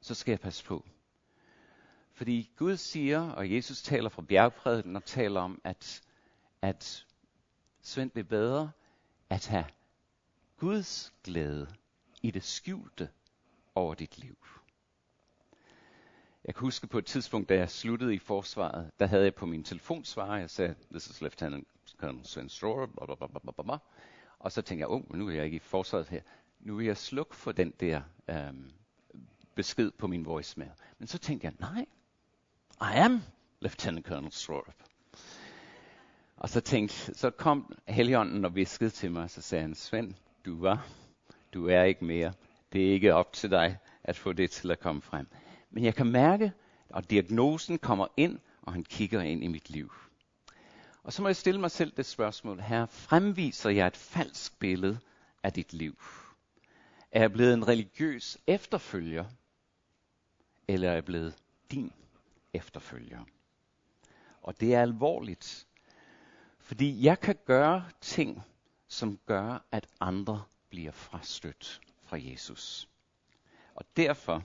så 0.00 0.14
skal 0.14 0.32
jeg 0.32 0.40
passe 0.40 0.64
på. 0.64 0.86
Fordi 2.12 2.50
Gud 2.56 2.76
siger, 2.76 3.30
og 3.30 3.52
Jesus 3.52 3.82
taler 3.82 4.08
fra 4.08 4.22
bjergprædiken 4.22 4.96
og 4.96 5.04
taler 5.04 5.40
om, 5.40 5.60
at, 5.64 6.02
at 6.62 7.06
Svend 7.82 8.10
det 8.10 8.20
er 8.20 8.24
bedre 8.24 8.70
at 9.30 9.46
have 9.46 9.64
Guds 10.56 11.14
glæde 11.24 11.74
i 12.22 12.30
det 12.30 12.44
skjulte 12.44 13.10
over 13.74 13.94
dit 13.94 14.18
liv. 14.18 14.38
Jeg 16.46 16.54
kan 16.54 16.60
huske 16.60 16.86
på 16.86 16.98
et 16.98 17.06
tidspunkt, 17.06 17.48
da 17.48 17.54
jeg 17.54 17.70
sluttede 17.70 18.14
i 18.14 18.18
forsvaret, 18.18 18.90
der 19.00 19.06
havde 19.06 19.24
jeg 19.24 19.34
på 19.34 19.46
min 19.46 19.64
telefonsvarer, 19.64 20.36
jeg 20.36 20.50
sagde, 20.50 20.74
this 20.90 21.06
is 21.06 21.20
Lieutenant 21.20 21.68
Colonel 21.96 22.26
Sven 22.26 22.48
Stroher, 22.48 22.86
bla, 22.86 23.06
bla, 23.06 23.26
bla, 23.26 23.38
bla, 23.52 23.62
bla. 23.62 23.76
og 24.38 24.52
så 24.52 24.62
tænkte 24.62 24.80
jeg, 24.80 24.88
oh, 24.88 25.16
nu 25.16 25.28
er 25.28 25.32
jeg 25.32 25.44
ikke 25.44 25.56
i 25.56 25.58
forsvaret 25.58 26.08
her, 26.08 26.20
nu 26.60 26.76
vil 26.76 26.86
jeg 26.86 26.96
slukke 26.96 27.36
for 27.36 27.52
den 27.52 27.72
der 27.80 28.02
øhm, 28.28 28.70
besked 29.54 29.90
på 29.90 30.06
min 30.06 30.24
voicemail. 30.24 30.70
Men 30.98 31.08
så 31.08 31.18
tænkte 31.18 31.44
jeg, 31.44 31.54
nej, 31.60 31.86
i 32.80 32.98
am 32.98 33.22
Lieutenant 33.60 34.06
Colonel 34.06 34.32
Strorup. 34.32 34.74
Og 36.36 36.48
så 36.48 36.60
tænkte, 36.60 37.14
så 37.14 37.30
kom 37.30 37.76
Helligånden 37.88 38.44
og 38.44 38.54
viskede 38.54 38.90
til 38.90 39.12
mig, 39.12 39.30
så 39.30 39.42
sagde 39.42 39.62
han, 39.62 39.74
Svend, 39.74 40.14
du 40.44 40.60
var, 40.60 40.86
du 41.54 41.68
er 41.68 41.82
ikke 41.82 42.04
mere. 42.04 42.32
Det 42.72 42.88
er 42.88 42.92
ikke 42.92 43.14
op 43.14 43.32
til 43.32 43.50
dig 43.50 43.78
at 44.04 44.16
få 44.16 44.32
det 44.32 44.50
til 44.50 44.70
at 44.70 44.80
komme 44.80 45.02
frem. 45.02 45.26
Men 45.70 45.84
jeg 45.84 45.94
kan 45.94 46.06
mærke, 46.06 46.52
at 46.94 47.10
diagnosen 47.10 47.78
kommer 47.78 48.06
ind, 48.16 48.38
og 48.62 48.72
han 48.72 48.84
kigger 48.84 49.20
ind 49.20 49.44
i 49.44 49.46
mit 49.46 49.70
liv. 49.70 49.92
Og 51.02 51.12
så 51.12 51.22
må 51.22 51.28
jeg 51.28 51.36
stille 51.36 51.60
mig 51.60 51.70
selv 51.70 51.92
det 51.96 52.06
spørgsmål, 52.06 52.60
her 52.60 52.86
fremviser 52.86 53.70
jeg 53.70 53.86
et 53.86 53.96
falsk 53.96 54.58
billede 54.58 54.98
af 55.42 55.52
dit 55.52 55.72
liv? 55.72 55.98
Er 57.12 57.20
jeg 57.20 57.32
blevet 57.32 57.54
en 57.54 57.68
religiøs 57.68 58.38
efterfølger, 58.46 59.24
eller 60.68 60.88
er 60.88 60.94
jeg 60.94 61.04
blevet 61.04 61.34
din 61.70 61.92
efterfølger? 62.52 63.24
Og 64.42 64.60
det 64.60 64.74
er 64.74 64.82
alvorligt, 64.82 65.66
fordi 66.58 67.04
jeg 67.04 67.20
kan 67.20 67.36
gøre 67.44 67.84
ting, 68.00 68.42
som 68.88 69.18
gør, 69.26 69.66
at 69.72 69.86
andre 70.00 70.44
bliver 70.68 70.92
frastødt 70.92 71.80
fra 72.02 72.18
Jesus. 72.20 72.88
Og 73.74 73.84
derfor 73.96 74.42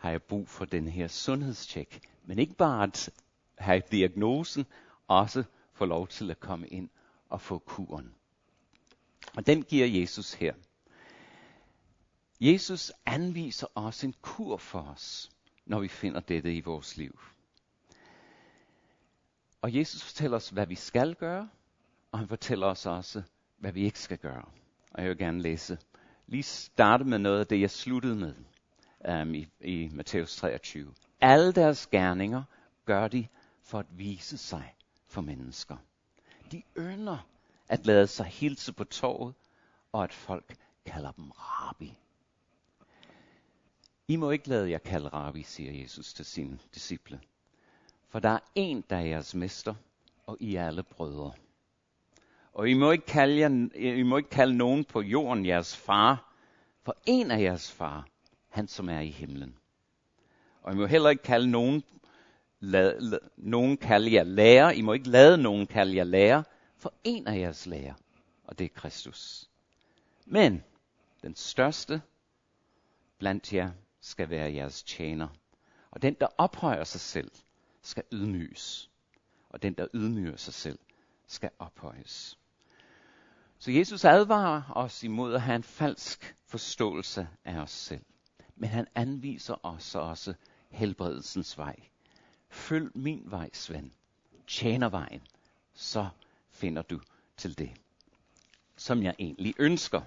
har 0.00 0.10
jeg 0.10 0.22
brug 0.22 0.48
for 0.48 0.64
den 0.64 0.88
her 0.88 1.08
sundhedstjek. 1.08 2.00
Men 2.24 2.38
ikke 2.38 2.54
bare 2.54 2.82
at 2.82 3.10
have 3.58 3.82
diagnosen, 3.90 4.66
også 5.08 5.44
få 5.72 5.84
lov 5.84 6.08
til 6.08 6.30
at 6.30 6.40
komme 6.40 6.68
ind 6.68 6.88
og 7.28 7.40
få 7.40 7.58
kuren. 7.58 8.14
Og 9.36 9.46
den 9.46 9.62
giver 9.62 9.86
Jesus 9.86 10.34
her. 10.34 10.54
Jesus 12.40 12.92
anviser 13.06 13.66
også 13.74 14.06
en 14.06 14.14
kur 14.22 14.56
for 14.56 14.80
os, 14.80 15.30
når 15.66 15.80
vi 15.80 15.88
finder 15.88 16.20
dette 16.20 16.54
i 16.54 16.60
vores 16.60 16.96
liv. 16.96 17.20
Og 19.62 19.74
Jesus 19.74 20.02
fortæller 20.02 20.36
os, 20.36 20.48
hvad 20.48 20.66
vi 20.66 20.74
skal 20.74 21.14
gøre, 21.14 21.48
og 22.12 22.18
han 22.18 22.28
fortæller 22.28 22.66
os 22.66 22.86
også, 22.86 23.22
hvad 23.58 23.72
vi 23.72 23.84
ikke 23.84 24.00
skal 24.00 24.18
gøre. 24.18 24.44
Og 24.90 25.02
jeg 25.02 25.08
vil 25.08 25.18
gerne 25.18 25.42
læse, 25.42 25.78
lige 26.26 26.42
starte 26.42 27.04
med 27.04 27.18
noget 27.18 27.40
af 27.40 27.46
det, 27.46 27.60
jeg 27.60 27.70
sluttede 27.70 28.16
med 28.16 28.34
um, 29.08 29.34
i, 29.34 29.48
i 29.60 29.90
Matthæus 29.92 30.36
23. 30.36 30.94
Alle 31.20 31.52
deres 31.52 31.86
gerninger 31.86 32.42
gør 32.84 33.08
de 33.08 33.26
for 33.62 33.78
at 33.78 33.86
vise 33.90 34.38
sig 34.38 34.74
for 35.06 35.20
mennesker. 35.20 35.76
De 36.52 36.62
ønsker 36.76 37.26
at 37.68 37.86
lade 37.86 38.06
sig 38.06 38.26
hilse 38.26 38.72
på 38.72 38.84
torvet, 38.84 39.34
og 39.92 40.04
at 40.04 40.12
folk 40.12 40.56
kalder 40.86 41.12
dem 41.12 41.30
rabbi. 41.30 41.98
I 44.08 44.16
må 44.16 44.30
ikke 44.30 44.48
lade 44.48 44.70
jer 44.70 44.78
kalde 44.78 45.08
rabbi, 45.08 45.42
siger 45.42 45.72
Jesus 45.72 46.14
til 46.14 46.24
sine 46.24 46.58
disciple. 46.74 47.20
For 48.08 48.18
der 48.18 48.28
er 48.28 48.38
en, 48.54 48.84
der 48.90 48.96
er 48.96 49.00
jeres 49.00 49.34
mester, 49.34 49.74
og 50.26 50.36
I 50.40 50.54
er 50.54 50.66
alle 50.66 50.82
brødre. 50.82 51.32
Og 52.52 52.68
I 52.68 52.74
må, 52.74 52.90
ikke 52.90 53.06
kalde 53.06 53.38
jer, 53.38 53.48
I 53.74 54.02
må 54.02 54.16
ikke 54.16 54.30
kalde 54.30 54.56
nogen 54.56 54.84
på 54.84 55.00
jorden 55.00 55.46
jeres 55.46 55.76
far, 55.76 56.34
for 56.82 56.96
en 57.06 57.30
af 57.30 57.40
jeres 57.40 57.72
far, 57.72 58.08
han 58.50 58.68
som 58.68 58.88
er 58.88 59.00
i 59.00 59.10
himlen. 59.10 59.56
Og 60.62 60.72
I 60.72 60.76
må 60.76 60.86
heller 60.86 61.10
ikke 61.10 61.22
kalde 61.22 61.50
nogen, 61.50 61.82
lad, 62.60 63.00
lad, 63.00 63.18
nogen 63.36 63.76
kalde 63.76 64.14
jer 64.14 64.22
lærer. 64.22 64.70
I 64.70 64.80
må 64.80 64.92
ikke 64.92 65.08
lade 65.08 65.38
nogen 65.38 65.66
kalde 65.66 65.96
jer 65.96 66.04
lærer, 66.04 66.42
for 66.76 66.94
en 67.04 67.26
af 67.26 67.38
jeres 67.38 67.66
lærer, 67.66 67.94
og 68.44 68.58
det 68.58 68.64
er 68.64 68.68
Kristus. 68.68 69.50
Men 70.26 70.64
den 71.22 71.34
største 71.34 72.02
blandt 73.18 73.52
jer 73.52 73.70
skal 74.00 74.30
være 74.30 74.54
jeres 74.54 74.82
tjener. 74.82 75.28
Og 75.90 76.02
den, 76.02 76.14
der 76.20 76.26
ophøjer 76.38 76.84
sig 76.84 77.00
selv, 77.00 77.30
skal 77.82 78.02
ydmyges. 78.12 78.90
Og 79.48 79.62
den, 79.62 79.74
der 79.74 79.86
ydmyger 79.94 80.36
sig 80.36 80.54
selv, 80.54 80.78
skal 81.26 81.50
ophøjes. 81.58 82.38
Så 83.58 83.70
Jesus 83.70 84.04
advarer 84.04 84.62
os 84.76 85.02
imod 85.04 85.34
at 85.34 85.42
have 85.42 85.56
en 85.56 85.62
falsk 85.62 86.36
forståelse 86.46 87.28
af 87.44 87.56
os 87.56 87.70
selv. 87.70 88.04
Men 88.60 88.70
han 88.70 88.86
anviser 88.94 89.66
os 89.66 89.94
også 89.94 90.34
helbredelsens 90.70 91.58
vej. 91.58 91.76
Følg 92.48 92.90
min 92.94 93.22
vej, 93.24 93.50
Svend. 93.52 93.90
Tjener 94.46 94.88
vejen. 94.88 95.20
Så 95.74 96.08
finder 96.50 96.82
du 96.82 97.00
til 97.36 97.58
det, 97.58 97.70
som 98.76 99.02
jeg 99.02 99.14
egentlig 99.18 99.54
ønsker. 99.58 100.02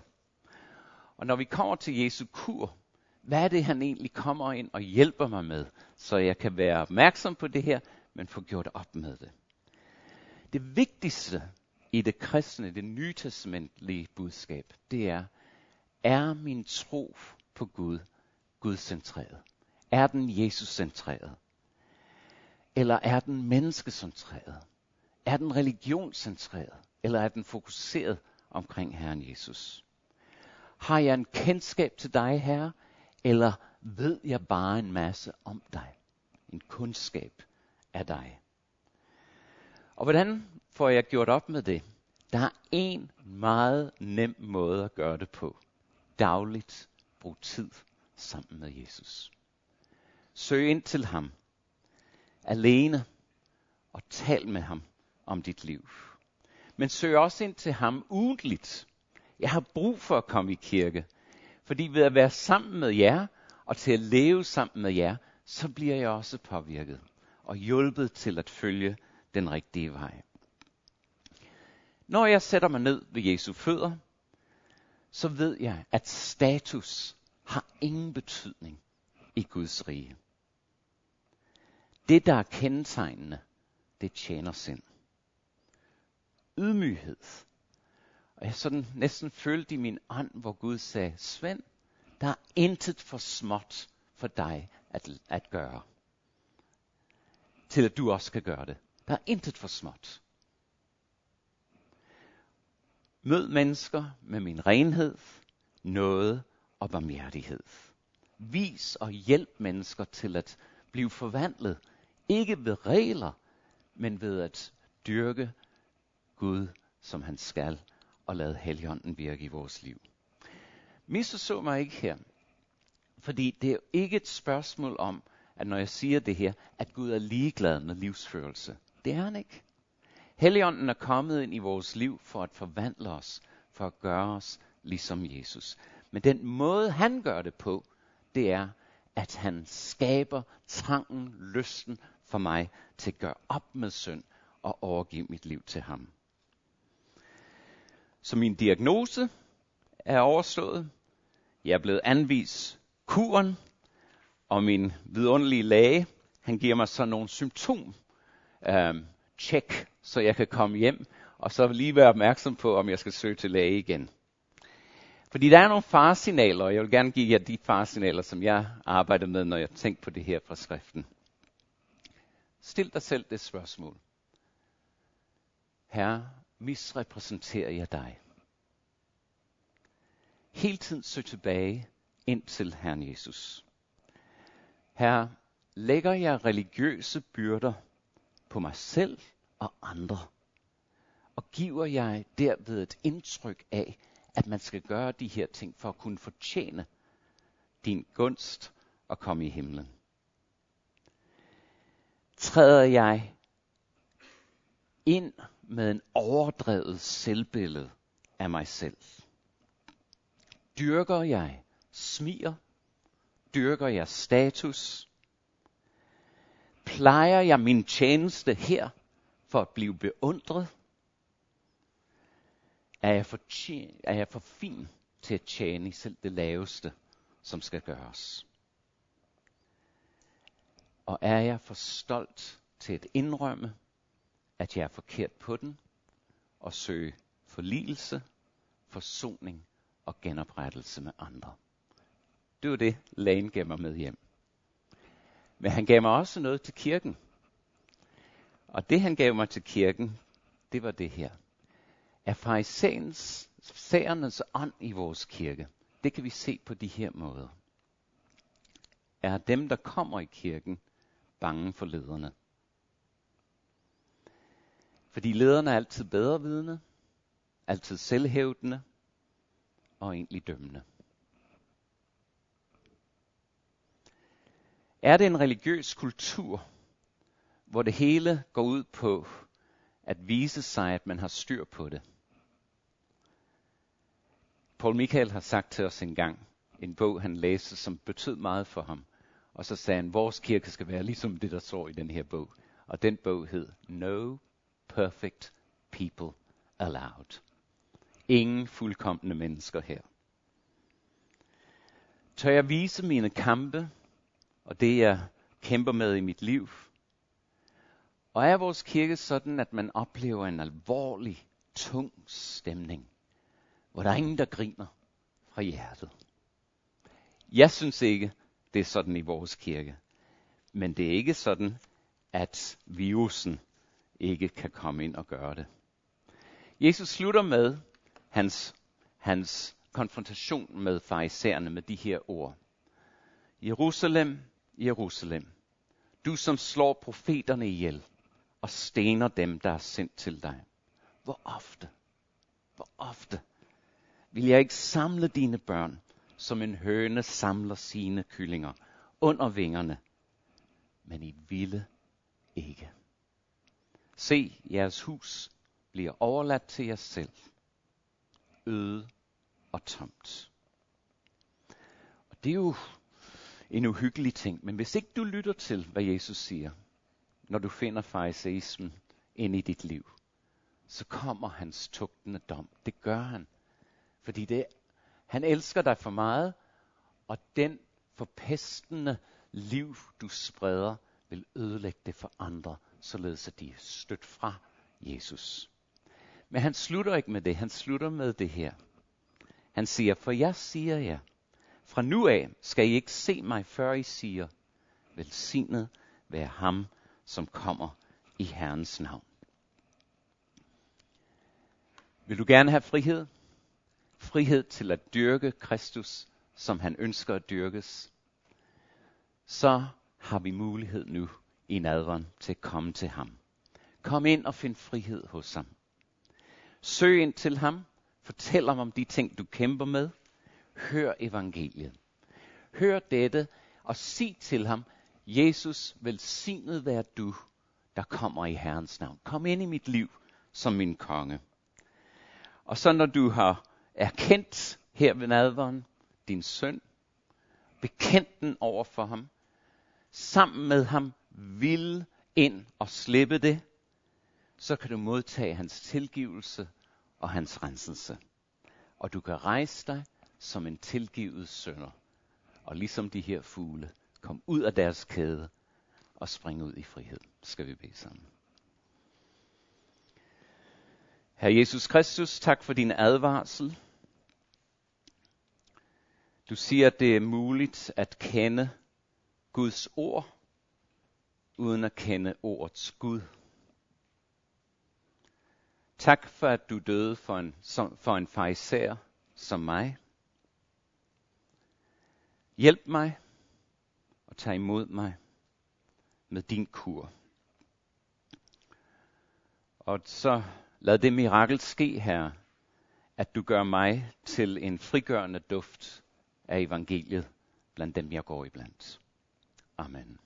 Og 1.17 1.27
når 1.27 1.36
vi 1.36 1.43
kommer 1.43 1.75
til 1.75 1.98
Jesu 1.98 2.25
kur, 2.31 2.75
hvad 3.22 3.43
er 3.43 3.48
det, 3.48 3.63
han 3.63 3.81
egentlig 3.81 4.13
kommer 4.13 4.53
ind 4.53 4.69
og 4.74 4.81
hjælper 4.81 5.27
mig 5.27 5.45
med, 5.45 5.65
så 5.95 6.17
jeg 6.17 6.38
kan 6.38 6.57
være 6.57 6.81
opmærksom 6.81 7.36
på 7.36 7.48
det 7.48 7.63
her, 7.63 7.79
men 8.13 8.27
få 8.27 8.41
gjort 8.41 8.69
op 8.74 8.95
med 8.95 9.18
det. 9.18 9.31
Det 10.53 10.75
vigtigste 10.75 11.42
i 11.92 12.01
det 12.01 12.20
kristne, 12.20 12.72
det 12.72 12.83
nye 12.83 13.13
testamentlige 13.13 14.07
budskab, 14.16 14.74
det 14.92 15.09
er, 15.09 15.24
er 16.03 16.33
min 16.33 16.63
tro 16.63 17.16
på 17.53 17.66
Gud 17.66 18.00
Gudcentreret? 18.63 19.37
Er 19.91 20.07
den 20.07 20.29
Jesuscentreret? 20.29 21.35
Eller 22.75 22.99
er 23.03 23.19
den 23.19 23.43
menneskecentreret? 23.43 24.57
Er 25.25 25.37
den 25.37 25.55
religionscentreret? 25.55 26.73
Eller 27.03 27.21
er 27.21 27.27
den 27.27 27.43
fokuseret 27.43 28.17
omkring 28.49 28.97
Herren 28.97 29.29
Jesus? 29.29 29.85
Har 30.77 30.99
jeg 30.99 31.13
en 31.13 31.25
kendskab 31.25 31.97
til 31.97 32.13
dig, 32.13 32.41
Herre? 32.41 32.71
Eller 33.23 33.53
ved 33.81 34.19
jeg 34.23 34.47
bare 34.47 34.79
en 34.79 34.91
masse 34.91 35.31
om 35.45 35.63
dig? 35.73 35.97
En 36.49 36.61
kundskab 36.67 37.43
af 37.93 38.05
dig. 38.05 38.41
Og 39.95 40.03
hvordan 40.05 40.47
får 40.69 40.89
jeg 40.89 41.07
gjort 41.07 41.29
op 41.29 41.49
med 41.49 41.61
det? 41.61 41.83
Der 42.33 42.39
er 42.39 42.49
en 42.71 43.11
meget 43.25 43.91
nem 43.99 44.35
måde 44.39 44.83
at 44.83 44.95
gøre 44.95 45.17
det 45.17 45.29
på. 45.29 45.57
Dagligt 46.19 46.89
brug 47.19 47.37
tid 47.41 47.69
sammen 48.15 48.59
med 48.59 48.71
Jesus. 48.75 49.31
Søg 50.33 50.69
ind 50.69 50.81
til 50.81 51.05
ham. 51.05 51.31
Alene. 52.43 53.05
Og 53.93 54.01
tal 54.09 54.47
med 54.47 54.61
ham 54.61 54.83
om 55.25 55.41
dit 55.41 55.63
liv. 55.63 55.87
Men 56.77 56.89
søg 56.89 57.17
også 57.17 57.43
ind 57.43 57.55
til 57.55 57.73
ham 57.73 58.05
ugentligt. 58.09 58.87
Jeg 59.39 59.49
har 59.49 59.59
brug 59.59 59.99
for 59.99 60.17
at 60.17 60.27
komme 60.27 60.51
i 60.51 60.59
kirke. 60.61 61.05
Fordi 61.65 61.87
ved 61.87 62.01
at 62.01 62.15
være 62.15 62.29
sammen 62.29 62.79
med 62.79 62.89
jer, 62.89 63.27
og 63.65 63.77
til 63.77 63.91
at 63.91 63.99
leve 63.99 64.43
sammen 64.43 64.81
med 64.81 64.93
jer, 64.93 65.15
så 65.45 65.69
bliver 65.69 65.95
jeg 65.95 66.09
også 66.09 66.37
påvirket 66.37 66.99
og 67.43 67.55
hjulpet 67.55 68.13
til 68.13 68.39
at 68.39 68.49
følge 68.49 68.97
den 69.33 69.51
rigtige 69.51 69.93
vej. 69.93 70.21
Når 72.07 72.25
jeg 72.25 72.41
sætter 72.41 72.67
mig 72.67 72.81
ned 72.81 73.01
ved 73.11 73.21
Jesu 73.23 73.53
fødder, 73.53 73.97
så 75.11 75.27
ved 75.27 75.57
jeg, 75.59 75.85
at 75.91 76.07
status 76.07 77.17
har 77.53 77.66
ingen 77.81 78.13
betydning 78.13 78.79
i 79.35 79.44
Guds 79.44 79.87
rige. 79.87 80.18
Det, 82.09 82.25
der 82.25 82.33
er 82.33 82.44
kendetegnende, 82.44 83.39
det 84.01 84.13
tjener 84.13 84.51
sind. 84.51 84.81
Ydmyghed. 86.57 87.18
Og 88.35 88.46
jeg 88.46 88.55
sådan 88.55 88.85
næsten 88.96 89.31
følte 89.31 89.75
i 89.75 89.77
min 89.77 90.00
ånd, 90.09 90.31
hvor 90.33 90.51
Gud 90.51 90.77
sagde, 90.77 91.13
Svend, 91.18 91.63
der 92.22 92.27
er 92.27 92.35
intet 92.55 93.01
for 93.01 93.18
småt 93.18 93.89
for 94.16 94.27
dig 94.27 94.70
at, 94.89 95.09
at 95.29 95.50
gøre. 95.50 95.81
Til 97.70 97.85
at 97.85 97.98
du 97.98 98.11
også 98.11 98.31
kan 98.31 98.42
gøre 98.42 98.66
det. 98.66 98.77
Der 99.07 99.13
er 99.13 99.22
intet 99.25 99.57
for 99.57 99.68
småt. 99.68 100.22
Mød 103.22 103.48
mennesker 103.48 104.11
med 104.22 104.39
min 104.39 104.68
renhed, 104.68 105.18
noget 105.83 106.44
og 106.83 106.89
barmhjertighed. 106.89 107.59
Vis 108.37 108.96
og 108.96 109.11
hjælp 109.11 109.50
mennesker 109.57 110.03
til 110.03 110.35
at 110.35 110.57
blive 110.91 111.09
forvandlet. 111.09 111.77
Ikke 112.29 112.65
ved 112.65 112.85
regler, 112.85 113.31
men 113.96 114.22
ved 114.22 114.41
at 114.41 114.74
dyrke 115.07 115.51
Gud, 116.35 116.67
som 117.01 117.22
han 117.22 117.37
skal, 117.37 117.81
og 118.25 118.35
lade 118.35 118.55
Helligånden 118.55 119.17
virke 119.17 119.43
i 119.43 119.48
vores 119.48 119.83
liv. 119.83 120.01
Misforstå 121.07 121.61
mig 121.61 121.79
ikke 121.79 121.96
her. 121.96 122.17
Fordi 123.17 123.57
det 123.61 123.72
er 123.72 123.77
ikke 123.93 124.15
et 124.15 124.27
spørgsmål 124.27 124.96
om, 125.00 125.24
at 125.55 125.67
når 125.67 125.77
jeg 125.77 125.89
siger 125.89 126.19
det 126.19 126.35
her, 126.35 126.53
at 126.79 126.93
Gud 126.93 127.11
er 127.11 127.19
ligeglad 127.19 127.79
med 127.79 127.96
livsførelse. 127.96 128.77
Det 129.05 129.13
er 129.13 129.22
han 129.22 129.35
ikke. 129.35 129.63
Helligånden 130.35 130.89
er 130.89 130.93
kommet 130.93 131.43
ind 131.43 131.53
i 131.53 131.59
vores 131.59 131.96
liv 131.96 132.19
for 132.24 132.43
at 132.43 132.53
forvandle 132.53 133.09
os, 133.09 133.41
for 133.72 133.85
at 133.87 134.00
gøre 134.00 134.35
os 134.35 134.59
ligesom 134.83 135.25
Jesus. 135.25 135.77
Men 136.13 136.21
den 136.21 136.45
måde, 136.45 136.91
han 136.91 137.21
gør 137.21 137.41
det 137.41 137.53
på, 137.53 137.85
det 138.35 138.51
er, 138.51 138.67
at 139.15 139.35
han 139.35 139.63
skaber 139.65 140.41
trangen, 140.67 141.35
lysten 141.55 141.97
for 142.25 142.37
mig 142.37 142.69
til 142.97 143.11
at 143.11 143.17
gøre 143.17 143.33
op 143.49 143.75
med 143.75 143.89
synd 143.89 144.23
og 144.63 144.83
overgive 144.83 145.25
mit 145.29 145.45
liv 145.45 145.63
til 145.65 145.81
ham. 145.81 146.07
Så 148.21 148.35
min 148.35 148.55
diagnose 148.55 149.29
er 149.99 150.19
overstået. 150.19 150.89
Jeg 151.65 151.73
er 151.73 151.77
blevet 151.77 152.01
anvist 152.03 152.79
kuren, 153.05 153.57
og 154.49 154.63
min 154.63 154.91
vidunderlige 155.05 155.63
læge, 155.63 156.07
han 156.41 156.57
giver 156.57 156.75
mig 156.75 156.87
så 156.87 157.05
nogle 157.05 157.29
symptom 157.29 157.93
øh, 158.67 158.95
check, 159.39 159.87
så 160.01 160.19
jeg 160.19 160.35
kan 160.35 160.47
komme 160.47 160.77
hjem, 160.77 161.05
og 161.37 161.51
så 161.51 161.67
lige 161.67 161.95
være 161.95 162.09
opmærksom 162.09 162.55
på, 162.55 162.77
om 162.77 162.89
jeg 162.89 162.99
skal 162.99 163.11
søge 163.11 163.35
til 163.35 163.51
læge 163.51 163.79
igen. 163.79 164.09
Fordi 165.33 165.50
der 165.50 165.59
er 165.59 165.67
nogle 165.67 165.81
faresignaler, 165.81 166.65
og 166.65 166.74
jeg 166.74 166.81
vil 166.81 166.91
gerne 166.91 167.11
give 167.11 167.31
jer 167.31 167.37
de 167.37 167.57
faresignaler, 167.57 168.22
som 168.22 168.43
jeg 168.43 168.67
arbejder 168.85 169.27
med, 169.27 169.46
når 169.46 169.57
jeg 169.57 169.69
tænker 169.69 170.01
på 170.01 170.09
det 170.09 170.24
her 170.24 170.39
fra 170.46 170.55
skriften. 170.55 171.05
Stil 172.61 172.93
dig 172.93 173.01
selv 173.01 173.25
det 173.29 173.39
spørgsmål. 173.39 173.98
Herre, 175.87 176.29
misrepræsenterer 176.59 177.69
jeg 177.69 177.91
dig? 177.91 178.19
Hele 180.51 180.77
tiden 180.77 181.03
søg 181.03 181.25
tilbage 181.25 181.87
ind 182.27 182.41
til 182.41 182.74
Herren 182.74 183.09
Jesus. 183.09 183.65
Herre, 184.93 185.31
lægger 185.75 186.13
jeg 186.13 186.46
religiøse 186.46 187.22
byrder 187.22 187.74
på 188.50 188.59
mig 188.59 188.75
selv 188.75 189.19
og 189.59 189.74
andre. 189.81 190.19
Og 191.35 191.51
giver 191.51 191.85
jeg 191.85 192.25
derved 192.37 192.83
et 192.83 192.98
indtryk 193.03 193.63
af, 193.72 193.98
at 194.35 194.48
man 194.48 194.59
skal 194.59 194.81
gøre 194.81 195.11
de 195.11 195.27
her 195.27 195.46
ting 195.46 195.75
for 195.77 195.89
at 195.89 195.98
kunne 195.98 196.17
fortjene 196.17 196.85
din 197.85 198.05
gunst 198.13 198.74
og 199.07 199.19
komme 199.19 199.46
i 199.46 199.50
himlen. 199.50 199.87
Træder 202.37 202.83
jeg 202.83 203.35
ind 205.05 205.33
med 205.61 205.91
en 205.91 206.01
overdrevet 206.13 207.00
selvbillede 207.00 207.91
af 208.39 208.50
mig 208.50 208.67
selv? 208.67 208.98
Dyrker 210.79 211.22
jeg 211.22 211.63
smiger? 211.91 212.53
Dyrker 213.55 213.87
jeg 213.87 214.07
status? 214.07 215.09
Plejer 216.85 217.41
jeg 217.41 217.59
min 217.59 217.83
tjeneste 217.83 218.53
her 218.53 218.89
for 219.48 219.61
at 219.61 219.69
blive 219.69 219.98
beundret? 219.98 220.67
Er 223.03 223.13
jeg 223.13 223.25
for, 223.25 223.39
er 224.03 224.13
jeg 224.13 224.27
for 224.27 224.39
fin 224.39 224.87
til 225.22 225.33
at 225.33 225.42
tjene 225.42 225.94
selv 225.94 226.16
det 226.24 226.31
laveste, 226.31 226.94
som 227.42 227.61
skal 227.61 227.81
gøres? 227.81 228.48
Og 231.05 231.20
er 231.22 231.39
jeg 231.39 231.61
for 231.61 231.74
stolt 231.74 232.59
til 232.79 232.94
at 232.94 233.07
indrømme, 233.13 233.74
at 234.59 234.77
jeg 234.77 234.83
er 234.83 234.87
forkert 234.87 235.31
på 235.31 235.57
den, 235.57 235.77
og 236.59 236.74
søge 236.74 237.16
forligelse, 237.46 238.22
forsoning 238.87 239.66
og 240.05 240.22
genoprettelse 240.22 241.01
med 241.01 241.11
andre? 241.20 241.53
Det 242.63 242.72
var 242.72 242.77
det, 242.77 242.98
lægen 243.11 243.51
gav 243.51 243.66
mig 243.66 243.81
med 243.81 243.96
hjem. 243.96 244.18
Men 245.59 245.72
han 245.72 245.85
gav 245.85 246.01
mig 246.01 246.11
også 246.11 246.39
noget 246.39 246.61
til 246.61 246.74
kirken. 246.74 247.18
Og 248.68 248.89
det 248.89 249.01
han 249.01 249.16
gav 249.16 249.35
mig 249.35 249.50
til 249.50 249.63
kirken, 249.63 250.20
det 250.72 250.83
var 250.83 250.92
det 250.92 251.09
her. 251.09 251.29
Er 252.25 252.33
farisæernes 252.33 254.42
ånd 254.53 254.74
i 254.79 254.92
vores 254.92 255.25
kirke. 255.25 255.68
Det 256.03 256.14
kan 256.14 256.24
vi 256.24 256.29
se 256.29 256.59
på 256.66 256.74
de 256.74 256.88
her 256.88 257.12
måder. 257.14 257.48
Er 259.22 259.38
dem, 259.38 259.70
der 259.70 259.75
kommer 259.75 260.20
i 260.20 260.25
kirken, 260.25 260.79
bange 261.40 261.74
for 261.74 261.86
lederne? 261.86 262.31
Fordi 265.12 265.33
lederne 265.33 265.72
er 265.72 265.75
altid 265.75 266.03
bedre 266.03 266.42
vidne, 266.42 266.79
altid 267.68 267.98
selvhævdende 267.98 268.81
og 270.00 270.16
egentlig 270.16 270.48
dømmende. 270.48 270.83
Er 275.01 275.18
det 275.18 275.27
en 275.27 275.40
religiøs 275.40 275.94
kultur, 275.94 276.68
hvor 277.66 277.81
det 277.81 277.94
hele 277.94 278.44
går 278.53 278.64
ud 278.64 278.83
på 278.83 279.27
at 280.03 280.27
vise 280.27 280.62
sig, 280.62 280.94
at 280.94 281.07
man 281.07 281.20
har 281.20 281.27
styr 281.27 281.64
på 281.64 281.90
det? 281.90 282.01
Paul 284.83 284.96
Michael 284.96 285.31
har 285.31 285.39
sagt 285.39 285.72
til 285.72 285.85
os 285.85 286.01
en 286.01 286.15
gang, 286.15 286.39
en 286.79 286.96
bog 286.96 287.22
han 287.22 287.37
læste, 287.37 287.75
som 287.75 287.98
betød 287.98 288.35
meget 288.35 288.67
for 288.67 288.81
ham. 288.81 289.05
Og 289.53 289.65
så 289.65 289.75
sagde 289.75 289.96
han, 289.96 290.13
vores 290.13 290.39
kirke 290.39 290.72
skal 290.72 290.87
være 290.87 291.03
ligesom 291.03 291.37
det, 291.37 291.51
der 291.51 291.59
står 291.59 291.87
i 291.87 291.91
den 291.91 292.11
her 292.11 292.24
bog. 292.24 292.53
Og 292.87 293.01
den 293.01 293.17
bog 293.17 293.48
hed 293.48 293.69
No 293.87 294.37
Perfect 294.87 295.53
People 295.91 296.31
Allowed. 296.79 297.41
Ingen 298.27 298.67
fuldkommende 298.67 299.35
mennesker 299.35 299.81
her. 299.81 300.01
Tør 302.35 302.51
jeg 302.51 302.69
vise 302.69 303.05
mine 303.05 303.29
kampe 303.29 303.89
og 304.65 304.79
det 304.79 304.98
jeg 304.98 305.19
kæmper 305.61 305.91
med 305.91 306.15
i 306.15 306.22
mit 306.22 306.41
liv? 306.41 306.69
Og 308.33 308.46
er 308.46 308.57
vores 308.57 308.83
kirke 308.83 309.15
sådan, 309.15 309.59
at 309.59 309.74
man 309.74 309.91
oplever 309.93 310.48
en 310.48 310.59
alvorlig, 310.59 311.48
tung 311.75 312.13
stemning, 312.25 313.07
hvor 313.94 314.03
der 314.03 314.10
er 314.10 314.16
ingen, 314.16 314.38
der 314.38 314.46
griner 314.46 314.86
fra 315.50 315.62
hjertet? 315.62 316.10
Jeg 317.51 317.72
synes 317.72 318.01
ikke, 318.01 318.32
det 318.74 318.79
er 318.79 318.84
sådan 318.84 319.16
i 319.16 319.22
vores 319.22 319.56
kirke. 319.56 319.98
Men 320.74 320.94
det 320.94 321.06
er 321.06 321.12
ikke 321.12 321.34
sådan, 321.34 321.77
at 322.34 322.77
virusen 322.86 323.60
ikke 324.20 324.50
kan 324.50 324.72
komme 324.72 325.03
ind 325.03 325.16
og 325.16 325.27
gøre 325.27 325.56
det. 325.56 325.66
Jesus 326.79 327.10
slutter 327.10 327.42
med 327.42 327.77
hans, 328.29 328.75
hans 329.18 329.77
konfrontation 329.92 330.84
med 330.84 331.00
farisæerne 331.00 331.70
med 331.70 331.82
de 331.82 331.96
her 331.96 332.29
ord. 332.29 332.56
Jerusalem, 333.62 334.40
Jerusalem, 334.77 335.48
du 336.25 336.36
som 336.36 336.58
slår 336.58 336.94
profeterne 336.94 337.68
ihjel 337.68 338.03
og 338.62 338.70
stener 338.70 339.27
dem, 339.27 339.60
der 339.60 339.70
er 339.70 339.77
sendt 339.77 340.16
til 340.16 340.44
dig. 340.44 340.64
Hvor 341.24 341.42
ofte, 341.44 341.90
hvor 342.75 342.90
ofte 342.98 343.42
vil 344.33 344.46
jeg 344.46 344.59
ikke 344.59 344.75
samle 344.75 345.27
dine 345.27 345.57
børn, 345.57 346.01
som 346.37 346.61
en 346.61 346.75
høne 346.75 347.24
samler 347.24 347.75
sine 347.75 348.24
kyllinger 348.24 348.74
under 349.22 349.50
vingerne, 349.50 349.98
men 351.03 351.24
I 351.24 351.35
ville 351.50 351.85
ikke. 352.55 352.91
Se, 354.15 354.59
jeres 354.72 355.01
hus 355.01 355.51
bliver 355.91 356.11
overladt 356.19 356.63
til 356.63 356.85
jer 356.85 356.96
selv, 356.96 357.29
øde 358.65 359.07
og 359.72 359.85
tomt. 359.85 360.51
Og 362.29 362.37
det 362.43 362.50
er 362.50 362.53
jo 362.53 362.75
en 363.69 363.85
uhyggelig 363.85 364.33
ting. 364.33 364.65
Men 364.65 364.75
hvis 364.75 364.96
ikke 364.96 365.09
du 365.15 365.24
lytter 365.24 365.53
til, 365.53 365.85
hvad 365.85 366.03
Jesus 366.03 366.37
siger, 366.37 366.72
når 367.43 367.59
du 367.59 367.69
finder 367.69 368.01
fariseismen 368.01 368.93
ind 369.35 369.55
i 369.55 369.61
dit 369.61 369.83
liv, 369.83 370.09
så 370.87 371.05
kommer 371.05 371.50
hans 371.50 371.87
tugtende 371.87 372.39
dom. 372.39 372.69
Det 372.85 373.01
gør 373.01 373.22
han. 373.22 373.48
Fordi 374.24 374.46
det, 374.46 374.66
han 375.25 375.44
elsker 375.44 375.81
dig 375.81 375.98
for 375.98 376.09
meget, 376.09 376.53
og 377.27 377.38
den 377.55 377.79
forpestende 378.16 379.18
liv, 379.51 379.96
du 380.22 380.27
spreder, 380.27 380.96
vil 381.29 381.46
ødelægge 381.55 382.00
det 382.05 382.16
for 382.16 382.31
andre, 382.40 382.75
således 383.01 383.48
at 383.48 383.59
de 383.59 383.70
er 383.70 383.77
stødt 383.77 384.25
fra 384.25 384.53
Jesus. 385.01 385.70
Men 386.50 386.62
han 386.62 386.74
slutter 386.74 387.16
ikke 387.16 387.31
med 387.31 387.42
det. 387.42 387.55
Han 387.55 387.70
slutter 387.70 388.09
med 388.09 388.33
det 388.33 388.50
her. 388.50 388.74
Han 389.72 389.86
siger, 389.86 390.14
for 390.14 390.31
jeg 390.31 390.55
siger 390.55 390.98
jer, 390.98 391.20
fra 391.83 392.01
nu 392.01 392.27
af 392.27 392.50
skal 392.62 392.88
I 392.88 392.92
ikke 392.92 393.12
se 393.12 393.42
mig, 393.42 393.66
før 393.66 393.94
I 393.94 394.03
siger, 394.03 394.48
velsignet 395.16 395.90
være 396.27 396.48
ham, 396.48 396.86
som 397.25 397.48
kommer 397.48 397.90
i 398.40 398.44
Herrens 398.44 399.00
navn. 399.00 399.24
Vil 402.25 402.38
du 402.38 402.46
gerne 402.48 402.72
have 402.72 402.81
frihed? 402.81 403.25
Frihed 404.24 404.64
til 404.64 404.92
at 404.92 405.14
dyrke 405.14 405.51
Kristus, 405.51 406.27
som 406.55 406.79
han 406.79 406.96
ønsker 407.00 407.36
at 407.36 407.50
dyrkes. 407.50 408.14
Så 409.46 409.86
har 410.18 410.40
vi 410.40 410.51
mulighed 410.51 411.05
nu 411.05 411.29
i 411.68 411.79
nadveren 411.79 412.27
til 412.40 412.51
at 412.51 412.62
komme 412.62 412.94
til 412.94 413.07
ham. 413.07 413.38
Kom 414.01 414.25
ind 414.25 414.46
og 414.46 414.55
find 414.55 414.75
frihed 414.75 415.27
hos 415.27 415.53
ham. 415.53 415.66
Søg 416.81 417.22
ind 417.22 417.33
til 417.33 417.57
ham. 417.57 417.86
Fortæl 418.22 418.68
ham 418.68 418.79
om 418.79 418.92
de 418.92 419.03
ting, 419.03 419.38
du 419.38 419.44
kæmper 419.44 419.86
med. 419.86 420.09
Hør 420.75 421.14
evangeliet. 421.20 421.94
Hør 422.74 423.00
dette 423.00 423.48
og 423.83 423.96
sig 423.96 424.38
til 424.40 424.68
ham, 424.68 424.83
Jesus, 425.27 425.96
velsignet 426.00 426.86
vær 426.86 427.01
du, 427.01 427.36
der 427.96 428.03
kommer 428.03 428.46
i 428.46 428.53
Herrens 428.53 429.00
navn. 429.00 429.20
Kom 429.24 429.46
ind 429.46 429.62
i 429.62 429.66
mit 429.66 429.88
liv 429.88 430.09
som 430.51 430.74
min 430.74 430.96
konge. 430.96 431.40
Og 432.66 432.77
så 432.77 432.92
når 432.92 433.05
du 433.05 433.29
har 433.29 433.73
erkendt 433.96 434.79
her 434.94 435.14
ved 435.14 435.27
nadveren 435.27 435.86
din 436.27 436.44
søn, 436.44 436.82
bekendt 437.82 438.40
den 438.42 438.58
over 438.60 438.84
for 438.84 439.06
ham, 439.06 439.29
sammen 440.12 440.68
med 440.68 440.84
ham 440.84 441.14
vil 441.29 442.06
ind 442.36 442.66
og 442.79 442.90
slippe 442.90 443.38
det, 443.38 443.62
så 444.58 444.75
kan 444.75 444.90
du 444.90 444.98
modtage 444.98 445.56
hans 445.56 445.82
tilgivelse 445.82 446.68
og 447.20 447.29
hans 447.29 447.64
renselse. 447.64 448.18
Og 449.00 449.14
du 449.14 449.22
kan 449.22 449.46
rejse 449.46 449.88
dig 449.88 450.03
som 450.40 450.68
en 450.68 450.77
tilgivet 450.77 451.50
sønder. 451.50 451.90
Og 452.64 452.75
ligesom 452.75 453.10
de 453.10 453.22
her 453.22 453.42
fugle, 453.42 453.92
kom 454.22 454.44
ud 454.48 454.62
af 454.62 454.74
deres 454.74 455.06
kæde 455.06 455.50
og 456.16 456.29
springe 456.29 456.64
ud 456.64 456.74
i 456.74 456.84
frihed. 456.84 457.20
Skal 457.44 457.68
vi 457.68 457.75
bede 457.75 457.96
sammen. 457.96 458.25
Herre 461.36 461.56
Jesus 461.56 461.88
Kristus, 461.88 462.40
tak 462.40 462.64
for 462.64 462.74
din 462.74 462.92
advarsel. 462.92 463.77
Du 466.50 466.56
siger, 466.56 466.88
at 466.88 467.00
det 467.00 467.16
er 467.16 467.20
muligt 467.20 467.92
at 467.96 468.20
kende 468.20 468.70
Guds 469.53 469.88
ord, 469.96 470.38
uden 471.58 471.84
at 471.84 471.96
kende 471.96 472.36
ordets 472.44 472.92
Gud. 472.92 473.22
Tak 475.98 476.27
for, 476.27 476.48
at 476.48 476.70
du 476.70 476.79
døde 476.79 477.16
for 477.16 477.38
en, 477.38 477.56
for 477.98 478.18
en 478.18 478.27
fariser 478.27 478.96
som 479.36 479.60
mig. 479.60 479.98
Hjælp 482.58 482.82
mig 482.86 483.18
og 484.27 484.38
tag 484.38 484.56
imod 484.56 484.86
mig 484.86 485.16
med 486.29 486.42
din 486.42 486.66
kur. 486.66 487.12
Og 489.79 490.01
så 490.06 490.44
lad 490.79 491.00
det 491.00 491.14
mirakel 491.14 491.60
ske, 491.60 492.00
her, 492.00 492.32
at 493.18 493.36
du 493.36 493.42
gør 493.42 493.64
mig 493.64 494.14
til 494.25 494.58
en 494.58 494.79
frigørende 494.79 495.40
duft 495.40 496.02
af 496.48 496.60
evangeliet 496.60 497.29
blandt 497.75 497.96
dem, 497.96 498.12
jeg 498.12 498.25
går 498.25 498.46
iblandt. 498.46 499.01
Amen. 499.77 500.18